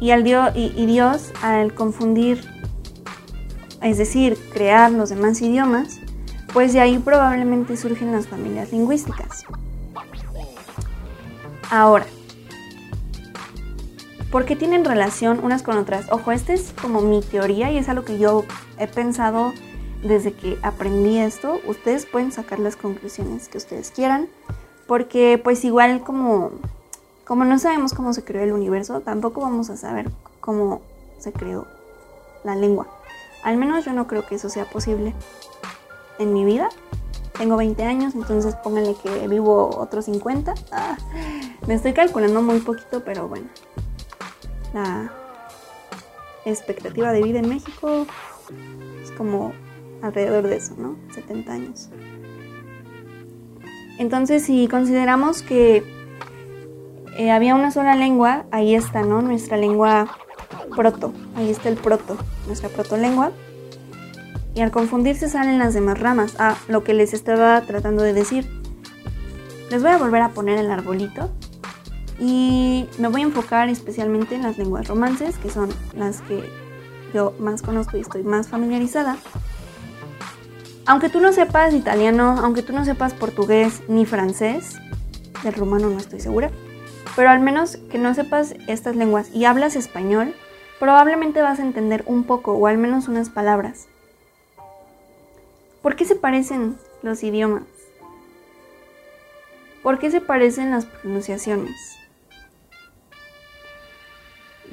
Y, 0.00 0.10
al 0.10 0.22
Dios, 0.22 0.50
y, 0.54 0.86
Dios, 0.86 1.32
al 1.42 1.74
confundir, 1.74 2.44
es 3.80 3.96
decir, 3.96 4.38
crear 4.52 4.92
los 4.92 5.08
demás 5.08 5.40
idiomas, 5.40 5.98
pues 6.52 6.72
de 6.72 6.80
ahí 6.80 6.98
probablemente 6.98 7.76
surgen 7.76 8.12
las 8.12 8.28
familias 8.28 8.70
lingüísticas. 8.70 9.44
Ahora, 11.70 12.06
¿por 14.30 14.44
qué 14.44 14.56
tienen 14.56 14.84
relación 14.84 15.40
unas 15.42 15.62
con 15.62 15.78
otras? 15.78 16.12
Ojo, 16.12 16.32
esta 16.32 16.52
es 16.52 16.74
como 16.80 17.00
mi 17.00 17.22
teoría 17.22 17.72
y 17.72 17.78
es 17.78 17.88
algo 17.88 18.04
que 18.04 18.18
yo 18.18 18.44
he 18.78 18.86
pensado 18.86 19.52
desde 20.02 20.32
que 20.32 20.58
aprendí 20.62 21.18
esto, 21.18 21.60
ustedes 21.66 22.06
pueden 22.06 22.32
sacar 22.32 22.58
las 22.58 22.76
conclusiones 22.76 23.48
que 23.48 23.58
ustedes 23.58 23.90
quieran, 23.90 24.28
porque 24.86 25.40
pues 25.42 25.64
igual 25.64 26.02
como, 26.02 26.52
como 27.24 27.44
no 27.44 27.58
sabemos 27.58 27.94
cómo 27.94 28.12
se 28.12 28.24
creó 28.24 28.42
el 28.42 28.52
universo, 28.52 29.00
tampoco 29.00 29.40
vamos 29.40 29.70
a 29.70 29.76
saber 29.76 30.10
cómo 30.40 30.80
se 31.18 31.32
creó 31.32 31.66
la 32.44 32.54
lengua. 32.54 32.86
Al 33.42 33.56
menos 33.56 33.84
yo 33.84 33.92
no 33.92 34.06
creo 34.06 34.26
que 34.26 34.36
eso 34.36 34.48
sea 34.48 34.64
posible 34.64 35.14
en 36.18 36.32
mi 36.32 36.44
vida. 36.44 36.68
Tengo 37.36 37.56
20 37.56 37.84
años, 37.84 38.14
entonces 38.14 38.56
pónganle 38.56 38.96
que 38.96 39.28
vivo 39.28 39.70
otros 39.78 40.06
50. 40.06 40.54
Ah, 40.72 40.96
me 41.66 41.74
estoy 41.74 41.92
calculando 41.92 42.42
muy 42.42 42.60
poquito, 42.60 43.04
pero 43.04 43.28
bueno. 43.28 43.46
La 44.74 45.12
expectativa 46.44 47.12
de 47.12 47.22
vida 47.22 47.38
en 47.38 47.48
México 47.48 48.06
es 49.02 49.10
como 49.12 49.52
alrededor 50.02 50.46
de 50.46 50.56
eso, 50.56 50.74
¿no? 50.78 50.96
70 51.14 51.52
años. 51.52 51.88
Entonces, 53.98 54.44
si 54.44 54.68
consideramos 54.68 55.42
que 55.42 55.82
eh, 57.16 57.30
había 57.32 57.54
una 57.56 57.70
sola 57.72 57.96
lengua, 57.96 58.46
ahí 58.52 58.74
está, 58.74 59.02
¿no? 59.02 59.22
Nuestra 59.22 59.56
lengua 59.56 60.06
proto, 60.76 61.12
ahí 61.34 61.50
está 61.50 61.68
el 61.68 61.76
proto, 61.76 62.16
nuestra 62.46 62.68
protolengua. 62.68 63.32
Y 64.54 64.60
al 64.60 64.70
confundirse 64.70 65.28
salen 65.28 65.58
las 65.58 65.74
demás 65.74 65.98
ramas. 65.98 66.36
Ah, 66.38 66.56
lo 66.68 66.84
que 66.84 66.94
les 66.94 67.12
estaba 67.12 67.60
tratando 67.62 68.02
de 68.02 68.12
decir. 68.12 68.48
Les 69.70 69.82
voy 69.82 69.92
a 69.92 69.98
volver 69.98 70.22
a 70.22 70.30
poner 70.30 70.58
el 70.58 70.70
arbolito. 70.70 71.30
Y 72.20 72.88
me 72.98 73.08
voy 73.08 73.22
a 73.22 73.24
enfocar 73.24 73.68
especialmente 73.68 74.34
en 74.34 74.42
las 74.42 74.58
lenguas 74.58 74.88
romances, 74.88 75.36
que 75.38 75.50
son 75.50 75.70
las 75.94 76.20
que 76.22 76.42
yo 77.14 77.34
más 77.38 77.62
conozco 77.62 77.96
y 77.96 78.00
estoy 78.00 78.22
más 78.22 78.48
familiarizada. 78.48 79.16
Aunque 80.88 81.10
tú 81.10 81.20
no 81.20 81.34
sepas 81.34 81.74
italiano, 81.74 82.36
aunque 82.42 82.62
tú 82.62 82.72
no 82.72 82.82
sepas 82.82 83.12
portugués 83.12 83.82
ni 83.88 84.06
francés, 84.06 84.80
del 85.44 85.52
rumano 85.52 85.90
no 85.90 85.98
estoy 85.98 86.18
segura, 86.18 86.50
pero 87.14 87.28
al 87.28 87.40
menos 87.40 87.76
que 87.90 87.98
no 87.98 88.14
sepas 88.14 88.54
estas 88.68 88.96
lenguas 88.96 89.28
y 89.34 89.44
hablas 89.44 89.76
español, 89.76 90.34
probablemente 90.80 91.42
vas 91.42 91.58
a 91.58 91.62
entender 91.62 92.04
un 92.06 92.24
poco 92.24 92.52
o 92.52 92.66
al 92.66 92.78
menos 92.78 93.06
unas 93.06 93.28
palabras. 93.28 93.86
¿Por 95.82 95.94
qué 95.94 96.06
se 96.06 96.16
parecen 96.16 96.78
los 97.02 97.22
idiomas? 97.22 97.64
¿Por 99.82 99.98
qué 99.98 100.10
se 100.10 100.22
parecen 100.22 100.70
las 100.70 100.86
pronunciaciones? 100.86 101.98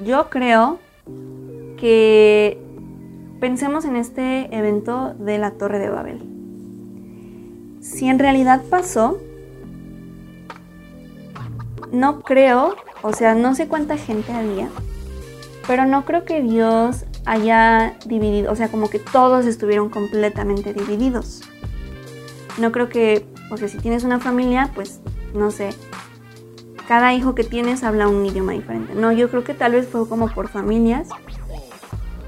Yo 0.01 0.29
creo 0.29 0.79
que 1.77 2.64
Pensemos 3.39 3.83
en 3.83 3.97
este 3.97 4.55
evento 4.55 5.13
de 5.13 5.37
la 5.37 5.51
Torre 5.51 5.79
de 5.79 5.89
Babel. 5.89 6.21
Si 7.81 8.07
en 8.07 8.17
realidad 8.17 8.63
pasó, 8.69 9.19
no 11.91 12.21
creo, 12.21 12.75
o 13.01 13.13
sea, 13.13 13.35
no 13.35 13.53
sé 13.53 13.67
cuánta 13.67 13.97
gente 13.97 14.31
había, 14.31 14.69
pero 15.67 15.85
no 15.85 16.05
creo 16.05 16.23
que 16.23 16.41
Dios 16.41 17.05
haya 17.25 17.95
dividido, 18.05 18.51
o 18.51 18.55
sea, 18.55 18.69
como 18.69 18.89
que 18.89 18.99
todos 18.99 19.45
estuvieron 19.45 19.89
completamente 19.89 20.73
divididos. 20.73 21.41
No 22.57 22.71
creo 22.71 22.87
que, 22.87 23.25
sea, 23.57 23.67
si 23.67 23.77
tienes 23.79 24.05
una 24.05 24.19
familia, 24.19 24.71
pues, 24.73 25.01
no 25.33 25.51
sé, 25.51 25.71
cada 26.87 27.13
hijo 27.13 27.35
que 27.35 27.43
tienes 27.43 27.83
habla 27.83 28.07
un 28.07 28.25
idioma 28.25 28.53
diferente. 28.53 28.95
No, 28.95 29.11
yo 29.11 29.29
creo 29.29 29.43
que 29.43 29.53
tal 29.53 29.73
vez 29.73 29.87
fue 29.87 30.07
como 30.07 30.29
por 30.29 30.47
familias 30.47 31.09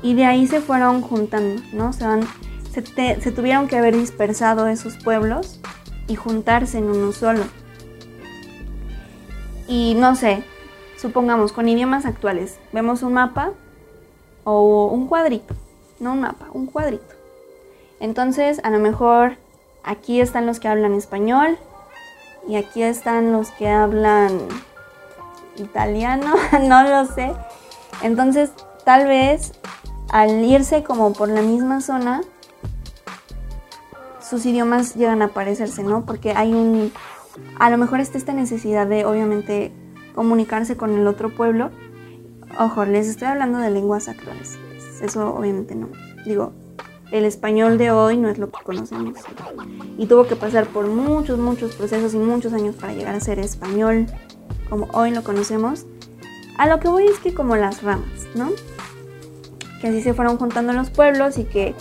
y 0.02 0.14
de 0.14 0.26
ahí 0.26 0.48
se 0.48 0.62
fueron 0.62 1.02
juntando, 1.02 1.62
¿no? 1.74 1.94
Se, 1.94 2.06
van, 2.06 2.22
se, 2.72 3.32
tuvieron 3.32 3.68
que 3.68 3.78
haber 3.78 3.96
dispersado 3.96 4.68
esos 4.68 4.96
pueblos 4.98 5.60
y 6.08 6.16
juntarse 6.16 6.78
en 6.78 6.90
uno 6.90 7.12
solo. 7.12 7.44
Y 9.68 9.96
no 9.96 10.16
sé, 10.16 10.44
supongamos 10.98 11.52
con 11.52 11.68
idiomas 11.68 12.06
actuales, 12.06 12.60
vemos 12.72 13.04
un 13.04 13.14
mapa 13.14 13.52
o 14.44 14.88
un 14.88 15.08
cuadrito, 15.08 15.56
no 16.00 16.14
un 16.14 16.22
mapa, 16.22 16.48
un 16.54 16.68
cuadrito. 16.68 17.16
Entonces, 18.00 18.62
a 18.64 18.70
lo 18.70 18.80
mejor 18.80 19.38
aquí 19.84 20.22
están 20.22 20.46
los 20.46 20.60
que 20.60 20.68
hablan 20.68 20.94
español 20.94 21.58
y 22.48 22.56
aquí 22.56 22.84
están 22.84 23.32
los 23.34 23.50
que 23.52 23.68
hablan 23.68 24.40
italiano, 25.58 26.36
no 26.62 26.84
lo 26.84 27.06
sé. 27.06 27.34
Entonces, 28.04 28.52
tal 28.86 29.08
vez 29.08 29.54
al 30.10 30.44
irse 30.44 30.84
como 30.84 31.14
por 31.14 31.30
la 31.30 31.42
misma 31.42 31.82
zona, 31.82 32.22
sus 34.22 34.46
idiomas 34.46 34.96
llegan 34.96 35.22
a 35.22 35.30
parecerse, 35.30 35.84
¿no? 35.84 36.06
Porque 36.06 36.32
hay 36.32 36.54
un, 36.54 36.92
a 37.60 37.70
lo 37.70 37.78
mejor 37.78 38.00
está 38.00 38.18
esta 38.18 38.34
necesidad 38.34 38.88
de, 38.88 39.06
obviamente, 39.06 39.72
comunicarse 40.16 40.76
con 40.76 40.98
el 40.98 41.08
otro 41.08 41.34
pueblo. 41.34 41.72
Ojo, 42.60 42.86
les 42.86 43.08
estoy 43.08 43.28
hablando 43.28 43.60
de 43.60 43.70
lenguas 43.70 44.08
actuales. 44.08 44.58
Eso 45.02 45.34
obviamente 45.34 45.76
no. 45.76 45.90
Digo, 46.26 46.54
el 47.12 47.24
español 47.24 47.78
de 47.78 47.92
hoy 47.92 48.18
no 48.18 48.30
es 48.30 48.38
lo 48.38 48.50
que 48.50 48.64
conocemos. 48.64 49.20
Y 49.98 50.08
tuvo 50.08 50.28
que 50.28 50.36
pasar 50.36 50.68
por 50.68 50.88
muchos, 50.88 51.40
muchos 51.40 51.76
procesos 51.76 52.14
y 52.14 52.18
muchos 52.18 52.54
años 52.54 52.76
para 52.76 52.94
llegar 52.94 53.16
a 53.16 53.20
ser 53.20 53.40
español 53.40 54.08
como 54.70 54.88
hoy 54.94 55.12
lo 55.12 55.24
conocemos. 55.24 55.86
A 56.58 56.68
lo 56.68 56.80
que 56.80 56.88
voy 56.88 57.06
es 57.06 57.20
que 57.20 57.34
como 57.34 57.56
las 57.56 57.84
ramas, 57.84 58.28
¿no? 58.36 58.50
Que 59.82 59.88
así 59.88 60.02
se 60.02 60.14
fueron 60.14 60.38
juntando 60.38 60.74
los 60.74 60.90
pueblos 60.90 61.38
y 61.38 61.44
que 61.44 61.76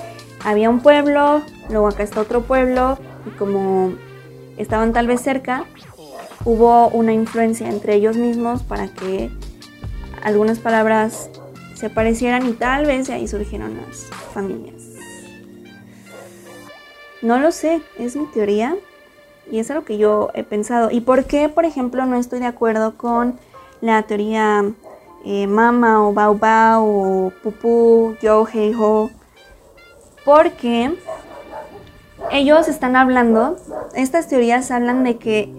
había 0.44 0.70
un 0.70 0.80
pueblo, 0.80 1.42
luego 1.70 1.88
acá 1.88 2.02
está 2.02 2.20
otro 2.20 2.42
pueblo 2.42 2.98
y 3.26 3.30
como 3.30 3.94
estaban 4.56 4.92
tal 4.92 5.06
vez 5.06 5.20
cerca, 5.20 5.64
hubo 6.44 6.88
una 6.88 7.12
influencia 7.12 7.68
entre 7.68 7.94
ellos 7.94 8.16
mismos 8.16 8.62
para 8.62 8.88
que 8.88 9.30
algunas 10.22 10.58
palabras 10.58 11.30
se 11.74 11.90
parecieran 11.90 12.46
y 12.46 12.52
tal 12.52 12.86
vez 12.86 13.08
de 13.08 13.14
ahí 13.14 13.28
surgieron 13.28 13.76
las 13.76 14.06
familias. 14.32 14.82
No 17.22 17.38
lo 17.38 17.50
sé, 17.50 17.82
es 17.98 18.16
mi 18.16 18.26
teoría 18.26 18.76
y 19.50 19.58
es 19.58 19.70
algo 19.70 19.84
que 19.84 19.98
yo 19.98 20.30
he 20.34 20.44
pensado. 20.44 20.90
¿Y 20.90 21.00
por 21.00 21.24
qué, 21.24 21.48
por 21.48 21.64
ejemplo, 21.64 22.06
no 22.06 22.16
estoy 22.16 22.40
de 22.40 22.46
acuerdo 22.46 22.96
con 22.96 23.38
la 23.80 24.02
teoría 24.02 24.64
eh, 25.24 25.46
mama 25.46 26.06
o 26.06 26.12
bao 26.12 26.34
bao 26.34 26.84
o 26.84 27.32
pupu, 27.42 28.16
yo, 28.22 28.46
hey, 28.52 28.74
ho? 28.78 29.10
Porque 30.24 30.96
ellos 32.30 32.68
están 32.68 32.96
hablando, 32.96 33.56
estas 33.94 34.28
teorías 34.28 34.70
hablan 34.70 35.04
de 35.04 35.16
que 35.16 35.52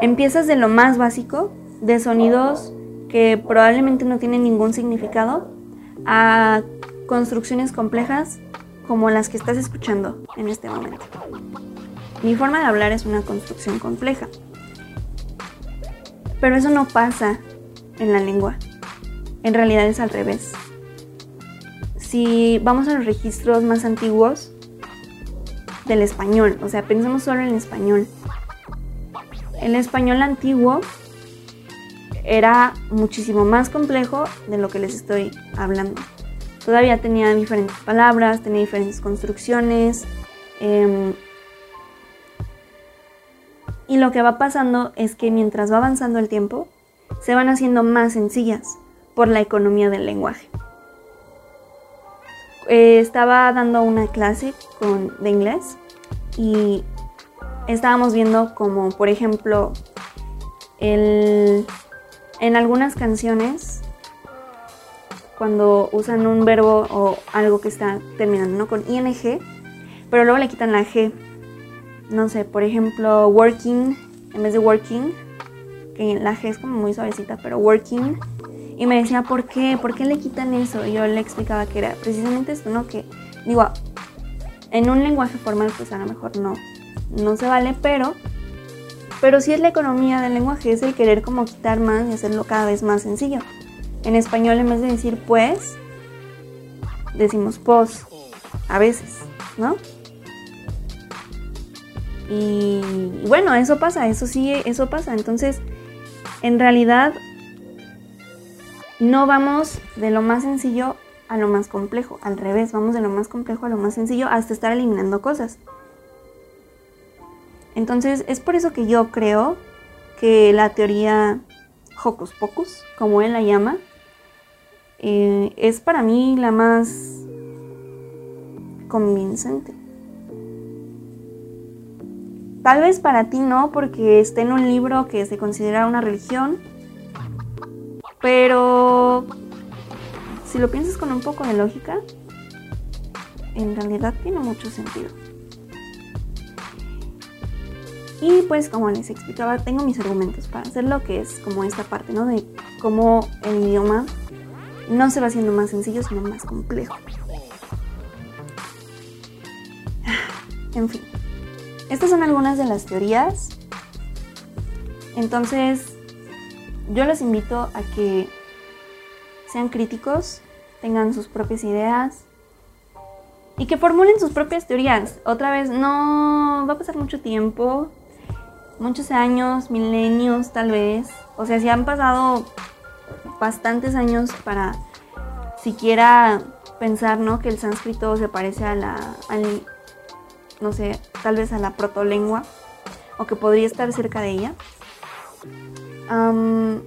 empiezas 0.00 0.46
de 0.46 0.56
lo 0.56 0.68
más 0.68 0.98
básico, 0.98 1.52
de 1.80 1.98
sonidos 2.00 2.72
que 3.08 3.42
probablemente 3.46 4.04
no 4.04 4.18
tienen 4.18 4.42
ningún 4.42 4.72
significado, 4.72 5.48
a 6.06 6.62
construcciones 7.06 7.72
complejas 7.72 8.38
como 8.86 9.10
las 9.10 9.28
que 9.28 9.36
estás 9.36 9.56
escuchando 9.56 10.22
en 10.36 10.48
este 10.48 10.68
momento. 10.68 11.04
Mi 12.22 12.34
forma 12.36 12.60
de 12.60 12.66
hablar 12.66 12.92
es 12.92 13.06
una 13.06 13.22
construcción 13.22 13.78
compleja. 13.78 14.28
Pero 16.40 16.56
eso 16.56 16.70
no 16.70 16.86
pasa 16.86 17.38
en 17.98 18.12
la 18.12 18.20
lengua. 18.20 18.56
En 19.44 19.52
realidad 19.52 19.86
es 19.86 20.00
al 20.00 20.08
revés. 20.08 20.52
Si 21.98 22.58
vamos 22.58 22.88
a 22.88 22.94
los 22.94 23.04
registros 23.04 23.62
más 23.62 23.84
antiguos 23.84 24.50
del 25.84 26.00
español, 26.00 26.58
o 26.62 26.68
sea, 26.70 26.82
pensemos 26.82 27.24
solo 27.24 27.40
en 27.40 27.48
el 27.48 27.54
español. 27.54 28.06
El 29.60 29.74
español 29.74 30.22
antiguo 30.22 30.80
era 32.24 32.72
muchísimo 32.90 33.44
más 33.44 33.68
complejo 33.68 34.24
de 34.48 34.56
lo 34.56 34.70
que 34.70 34.78
les 34.78 34.94
estoy 34.94 35.30
hablando. 35.58 36.00
Todavía 36.64 37.02
tenía 37.02 37.34
diferentes 37.34 37.76
palabras, 37.80 38.42
tenía 38.42 38.62
diferentes 38.62 39.02
construcciones. 39.02 40.06
Em, 40.58 41.12
y 43.88 43.98
lo 43.98 44.10
que 44.10 44.22
va 44.22 44.38
pasando 44.38 44.94
es 44.96 45.14
que 45.14 45.30
mientras 45.30 45.70
va 45.70 45.76
avanzando 45.76 46.18
el 46.18 46.30
tiempo, 46.30 46.66
se 47.20 47.34
van 47.34 47.50
haciendo 47.50 47.82
más 47.82 48.14
sencillas 48.14 48.78
por 49.14 49.28
la 49.28 49.40
economía 49.40 49.90
del 49.90 50.06
lenguaje. 50.06 50.48
Eh, 52.68 52.98
estaba 52.98 53.52
dando 53.52 53.82
una 53.82 54.06
clase 54.06 54.54
de 55.20 55.30
inglés 55.30 55.76
y 56.36 56.82
estábamos 57.68 58.14
viendo 58.14 58.54
como, 58.54 58.90
por 58.90 59.08
ejemplo, 59.08 59.72
en 60.80 61.66
algunas 62.40 62.94
canciones 62.94 63.84
cuando 65.38 65.88
usan 65.92 66.26
un 66.26 66.44
verbo 66.44 66.86
o 66.90 67.18
algo 67.32 67.60
que 67.60 67.68
está 67.68 68.00
terminando 68.16 68.66
con 68.68 68.84
ing, 68.88 69.14
pero 70.10 70.24
luego 70.24 70.38
le 70.38 70.48
quitan 70.48 70.72
la 70.72 70.84
g. 70.84 71.12
No 72.10 72.28
sé, 72.28 72.44
por 72.44 72.62
ejemplo, 72.62 73.28
working, 73.28 73.96
en 74.34 74.42
vez 74.42 74.52
de 74.52 74.58
working, 74.58 75.12
que 75.96 76.18
la 76.20 76.36
g 76.36 76.48
es 76.48 76.58
como 76.58 76.78
muy 76.78 76.94
suavecita, 76.94 77.38
pero 77.42 77.58
working. 77.58 78.18
Y 78.76 78.86
me 78.86 78.96
decía, 78.96 79.22
¿por 79.22 79.44
qué? 79.44 79.78
¿Por 79.80 79.94
qué 79.94 80.04
le 80.04 80.18
quitan 80.18 80.54
eso? 80.54 80.84
Y 80.84 80.92
yo 80.92 81.06
le 81.06 81.20
explicaba 81.20 81.66
que 81.66 81.78
era 81.78 81.94
precisamente 81.94 82.52
esto, 82.52 82.70
¿no? 82.70 82.86
Que, 82.86 83.04
digo, 83.46 83.68
en 84.70 84.90
un 84.90 85.02
lenguaje 85.02 85.38
formal, 85.38 85.72
pues 85.76 85.92
a 85.92 85.98
lo 85.98 86.06
mejor 86.06 86.36
no, 86.36 86.54
no 87.10 87.36
se 87.36 87.46
vale, 87.46 87.74
pero, 87.80 88.14
pero 89.20 89.40
sí 89.40 89.52
es 89.52 89.60
la 89.60 89.68
economía 89.68 90.20
del 90.20 90.34
lenguaje, 90.34 90.72
es 90.72 90.82
el 90.82 90.94
querer 90.94 91.22
como 91.22 91.44
quitar 91.44 91.78
más 91.78 92.08
y 92.10 92.14
hacerlo 92.14 92.44
cada 92.44 92.66
vez 92.66 92.82
más 92.82 93.02
sencillo. 93.02 93.38
En 94.02 94.16
español, 94.16 94.58
en 94.58 94.68
vez 94.68 94.80
de 94.80 94.88
decir 94.88 95.16
pues, 95.26 95.76
decimos 97.14 97.58
pos, 97.58 98.06
a 98.68 98.78
veces, 98.78 99.20
¿no? 99.56 99.76
Y 102.28 102.80
bueno, 103.28 103.54
eso 103.54 103.78
pasa, 103.78 104.08
eso 104.08 104.26
sí, 104.26 104.52
eso 104.64 104.88
pasa. 104.88 105.14
Entonces, 105.14 105.60
en 106.42 106.58
realidad, 106.58 107.14
no 109.04 109.26
vamos 109.26 109.78
de 109.96 110.10
lo 110.10 110.22
más 110.22 110.42
sencillo 110.42 110.96
a 111.28 111.36
lo 111.36 111.48
más 111.48 111.68
complejo. 111.68 112.18
Al 112.22 112.36
revés, 112.36 112.72
vamos 112.72 112.94
de 112.94 113.00
lo 113.00 113.08
más 113.08 113.28
complejo 113.28 113.66
a 113.66 113.68
lo 113.68 113.76
más 113.76 113.94
sencillo 113.94 114.28
hasta 114.28 114.52
estar 114.52 114.72
eliminando 114.72 115.20
cosas. 115.20 115.58
Entonces, 117.74 118.24
es 118.28 118.40
por 118.40 118.54
eso 118.54 118.72
que 118.72 118.86
yo 118.86 119.10
creo 119.10 119.56
que 120.20 120.52
la 120.52 120.70
teoría 120.70 121.40
Hocus 122.02 122.32
Pocus, 122.32 122.82
como 122.98 123.22
él 123.22 123.32
la 123.32 123.42
llama, 123.42 123.78
eh, 124.98 125.52
es 125.56 125.80
para 125.80 126.02
mí 126.02 126.36
la 126.36 126.50
más 126.50 127.24
convincente. 128.88 129.74
Tal 132.62 132.80
vez 132.80 133.00
para 133.00 133.28
ti 133.28 133.40
no, 133.40 133.72
porque 133.72 134.20
está 134.20 134.40
en 134.40 134.52
un 134.52 134.66
libro 134.66 135.08
que 135.08 135.26
se 135.26 135.36
considera 135.36 135.86
una 135.86 136.00
religión, 136.00 136.58
pero 138.24 139.26
si 140.46 140.58
lo 140.58 140.70
piensas 140.70 140.96
con 140.96 141.12
un 141.12 141.20
poco 141.20 141.44
de 141.44 141.52
lógica, 141.52 142.00
en 143.54 143.76
realidad 143.76 144.14
tiene 144.22 144.38
mucho 144.38 144.70
sentido. 144.70 145.10
Y 148.22 148.40
pues 148.48 148.70
como 148.70 148.88
les 148.88 149.10
explicaba, 149.10 149.58
tengo 149.58 149.84
mis 149.84 150.00
argumentos 150.00 150.48
para 150.48 150.66
hacer 150.66 150.84
lo 150.84 151.04
que 151.04 151.20
es 151.20 151.38
como 151.40 151.64
esta 151.64 151.84
parte, 151.84 152.14
¿no? 152.14 152.24
De 152.24 152.42
cómo 152.80 153.28
el 153.42 153.62
idioma 153.62 154.06
no 154.88 155.10
se 155.10 155.20
va 155.20 155.26
haciendo 155.26 155.52
más 155.52 155.68
sencillo, 155.68 156.02
sino 156.02 156.22
más 156.22 156.44
complejo. 156.44 156.96
En 160.74 160.88
fin, 160.88 161.02
estas 161.90 162.08
son 162.08 162.22
algunas 162.22 162.56
de 162.56 162.64
las 162.64 162.86
teorías. 162.86 163.50
Entonces, 165.14 165.93
yo 166.92 167.04
los 167.04 167.20
invito 167.20 167.70
a 167.74 167.82
que 167.94 168.28
sean 169.50 169.68
críticos, 169.68 170.40
tengan 170.80 171.14
sus 171.14 171.28
propias 171.28 171.64
ideas 171.64 172.24
y 173.56 173.66
que 173.66 173.78
formulen 173.78 174.18
sus 174.18 174.32
propias 174.32 174.66
teorías. 174.66 175.18
Otra 175.24 175.50
vez, 175.50 175.70
no 175.70 176.66
va 176.68 176.74
a 176.74 176.78
pasar 176.78 176.96
mucho 176.96 177.20
tiempo, 177.20 177.88
muchos 178.78 179.10
años, 179.10 179.70
milenios 179.70 180.52
tal 180.52 180.70
vez. 180.70 181.08
O 181.36 181.46
sea, 181.46 181.60
si 181.60 181.68
han 181.68 181.84
pasado 181.84 182.44
bastantes 183.40 183.94
años 183.94 184.30
para 184.44 184.74
siquiera 185.62 186.42
pensar, 186.78 187.18
¿no? 187.18 187.38
Que 187.38 187.48
el 187.48 187.58
sánscrito 187.58 188.16
se 188.16 188.28
parece 188.28 188.64
a 188.64 188.74
la, 188.74 188.96
no 190.60 190.72
sé, 190.72 190.98
tal 191.22 191.36
vez 191.36 191.52
a 191.52 191.58
la 191.58 191.70
protolengua, 191.70 192.42
o 193.18 193.26
que 193.26 193.36
podría 193.36 193.66
estar 193.66 193.92
cerca 193.92 194.20
de 194.20 194.30
ella. 194.30 194.54
Van 196.08 196.82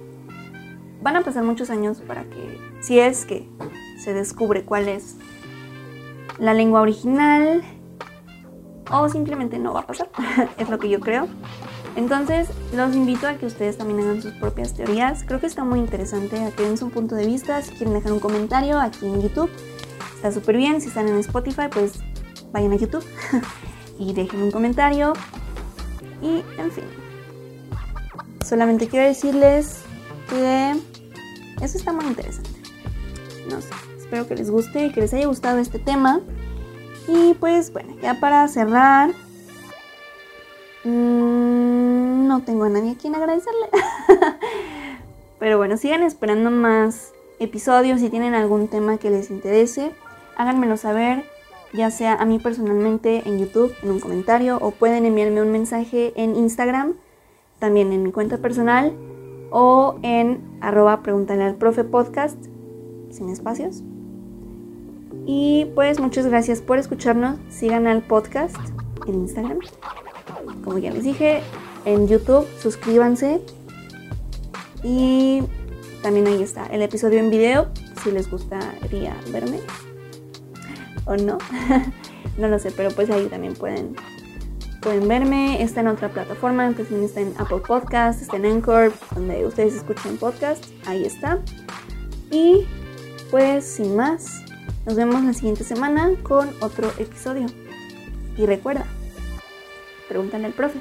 a 1.02 1.22
pasar 1.22 1.44
muchos 1.44 1.70
años 1.70 2.00
para 2.06 2.24
que, 2.24 2.58
si 2.80 2.98
es 2.98 3.24
que 3.24 3.48
se 3.98 4.14
descubre 4.14 4.64
cuál 4.64 4.88
es 4.88 5.16
la 6.38 6.54
lengua 6.54 6.80
original, 6.80 7.62
o 8.90 9.08
simplemente 9.08 9.58
no 9.58 9.74
va 9.74 9.80
a 9.80 9.86
pasar, 9.86 10.08
es 10.58 10.68
lo 10.68 10.78
que 10.78 10.88
yo 10.88 11.00
creo. 11.00 11.28
Entonces, 11.96 12.48
los 12.76 12.94
invito 12.94 13.26
a 13.26 13.34
que 13.34 13.46
ustedes 13.46 13.76
también 13.76 14.00
hagan 14.00 14.22
sus 14.22 14.32
propias 14.34 14.74
teorías. 14.74 15.24
Creo 15.24 15.40
que 15.40 15.46
está 15.46 15.64
muy 15.64 15.80
interesante 15.80 16.38
a 16.44 16.52
que 16.52 16.62
den 16.62 16.76
su 16.78 16.90
punto 16.90 17.16
de 17.16 17.26
vista. 17.26 17.60
Si 17.60 17.72
quieren 17.72 17.92
dejar 17.92 18.12
un 18.12 18.20
comentario 18.20 18.78
aquí 18.78 19.06
en 19.06 19.20
YouTube, 19.20 19.50
está 20.14 20.30
súper 20.30 20.56
bien. 20.56 20.80
Si 20.80 20.88
están 20.88 21.08
en 21.08 21.16
Spotify, 21.16 21.64
pues 21.68 21.98
vayan 22.52 22.72
a 22.72 22.76
YouTube 22.76 23.04
y 23.98 24.12
dejen 24.12 24.42
un 24.42 24.52
comentario. 24.52 25.12
Y, 26.22 26.44
en 26.56 26.70
fin. 26.70 27.07
Solamente 28.48 28.88
quiero 28.88 29.04
decirles 29.04 29.80
que 30.30 30.72
eso 31.60 31.76
está 31.76 31.92
muy 31.92 32.06
interesante. 32.06 32.48
No 33.50 33.60
sé, 33.60 33.74
espero 33.98 34.26
que 34.26 34.36
les 34.36 34.50
guste 34.50 34.86
y 34.86 34.90
que 34.90 35.02
les 35.02 35.12
haya 35.12 35.26
gustado 35.26 35.58
este 35.58 35.78
tema. 35.78 36.22
Y 37.06 37.34
pues 37.34 37.70
bueno, 37.74 37.94
ya 38.00 38.20
para 38.20 38.48
cerrar, 38.48 39.10
mmm, 40.82 42.26
no 42.26 42.40
tengo 42.42 42.64
a 42.64 42.70
nadie 42.70 42.92
a 42.92 42.94
quien 42.96 43.14
agradecerle. 43.14 43.68
Pero 45.38 45.58
bueno, 45.58 45.76
sigan 45.76 46.02
esperando 46.02 46.50
más 46.50 47.12
episodios. 47.40 48.00
Si 48.00 48.08
tienen 48.08 48.32
algún 48.34 48.68
tema 48.68 48.96
que 48.96 49.10
les 49.10 49.30
interese, 49.30 49.92
háganmelo 50.38 50.78
saber, 50.78 51.22
ya 51.74 51.90
sea 51.90 52.14
a 52.14 52.24
mí 52.24 52.38
personalmente 52.38 53.24
en 53.26 53.40
YouTube, 53.40 53.74
en 53.82 53.90
un 53.90 54.00
comentario, 54.00 54.56
o 54.58 54.70
pueden 54.70 55.04
enviarme 55.04 55.42
un 55.42 55.52
mensaje 55.52 56.14
en 56.16 56.34
Instagram, 56.34 56.94
también 57.58 57.92
en 57.92 58.02
mi 58.02 58.12
cuenta 58.12 58.38
personal, 58.38 58.92
o 59.50 59.98
en 60.02 60.40
arroba 60.60 61.02
pregúntale 61.02 61.44
al 61.44 61.56
profe 61.56 61.84
podcast, 61.84 62.38
sin 63.10 63.28
espacios. 63.30 63.82
Y 65.26 65.66
pues 65.74 66.00
muchas 66.00 66.26
gracias 66.26 66.60
por 66.60 66.78
escucharnos. 66.78 67.38
Sigan 67.48 67.86
al 67.86 68.02
podcast 68.02 68.56
en 69.06 69.14
Instagram. 69.16 69.58
Como 70.64 70.78
ya 70.78 70.90
les 70.90 71.04
dije, 71.04 71.42
en 71.84 72.08
YouTube, 72.08 72.46
suscríbanse. 72.60 73.40
Y 74.82 75.42
también 76.02 76.26
ahí 76.26 76.42
está 76.42 76.66
el 76.66 76.82
episodio 76.82 77.18
en 77.18 77.30
video, 77.30 77.68
si 78.02 78.10
les 78.10 78.30
gustaría 78.30 79.16
verme 79.32 79.58
o 81.04 81.16
no. 81.16 81.38
no 82.38 82.48
lo 82.48 82.58
sé, 82.58 82.70
pero 82.70 82.90
pues 82.90 83.10
ahí 83.10 83.26
también 83.26 83.54
pueden, 83.54 83.96
pueden 84.88 85.06
verme. 85.06 85.62
Está 85.62 85.82
en 85.82 85.88
otra 85.88 86.08
plataforma, 86.08 86.72
también 86.72 87.04
está 87.04 87.20
en 87.20 87.34
Apple 87.36 87.58
Podcast, 87.58 88.22
está 88.22 88.38
en 88.38 88.46
Anchor, 88.46 88.90
donde 89.14 89.44
ustedes 89.44 89.74
escuchan 89.74 90.16
podcast. 90.16 90.64
Ahí 90.86 91.04
está. 91.04 91.40
Y 92.30 92.66
pues 93.30 93.66
sin 93.66 93.94
más, 93.96 94.46
nos 94.86 94.96
vemos 94.96 95.22
la 95.24 95.34
siguiente 95.34 95.62
semana 95.62 96.12
con 96.22 96.48
otro 96.62 96.90
episodio. 96.96 97.44
Y 98.38 98.46
recuerda, 98.46 98.86
pregúntale 100.08 100.46
al 100.46 100.54
profe. 100.54 100.80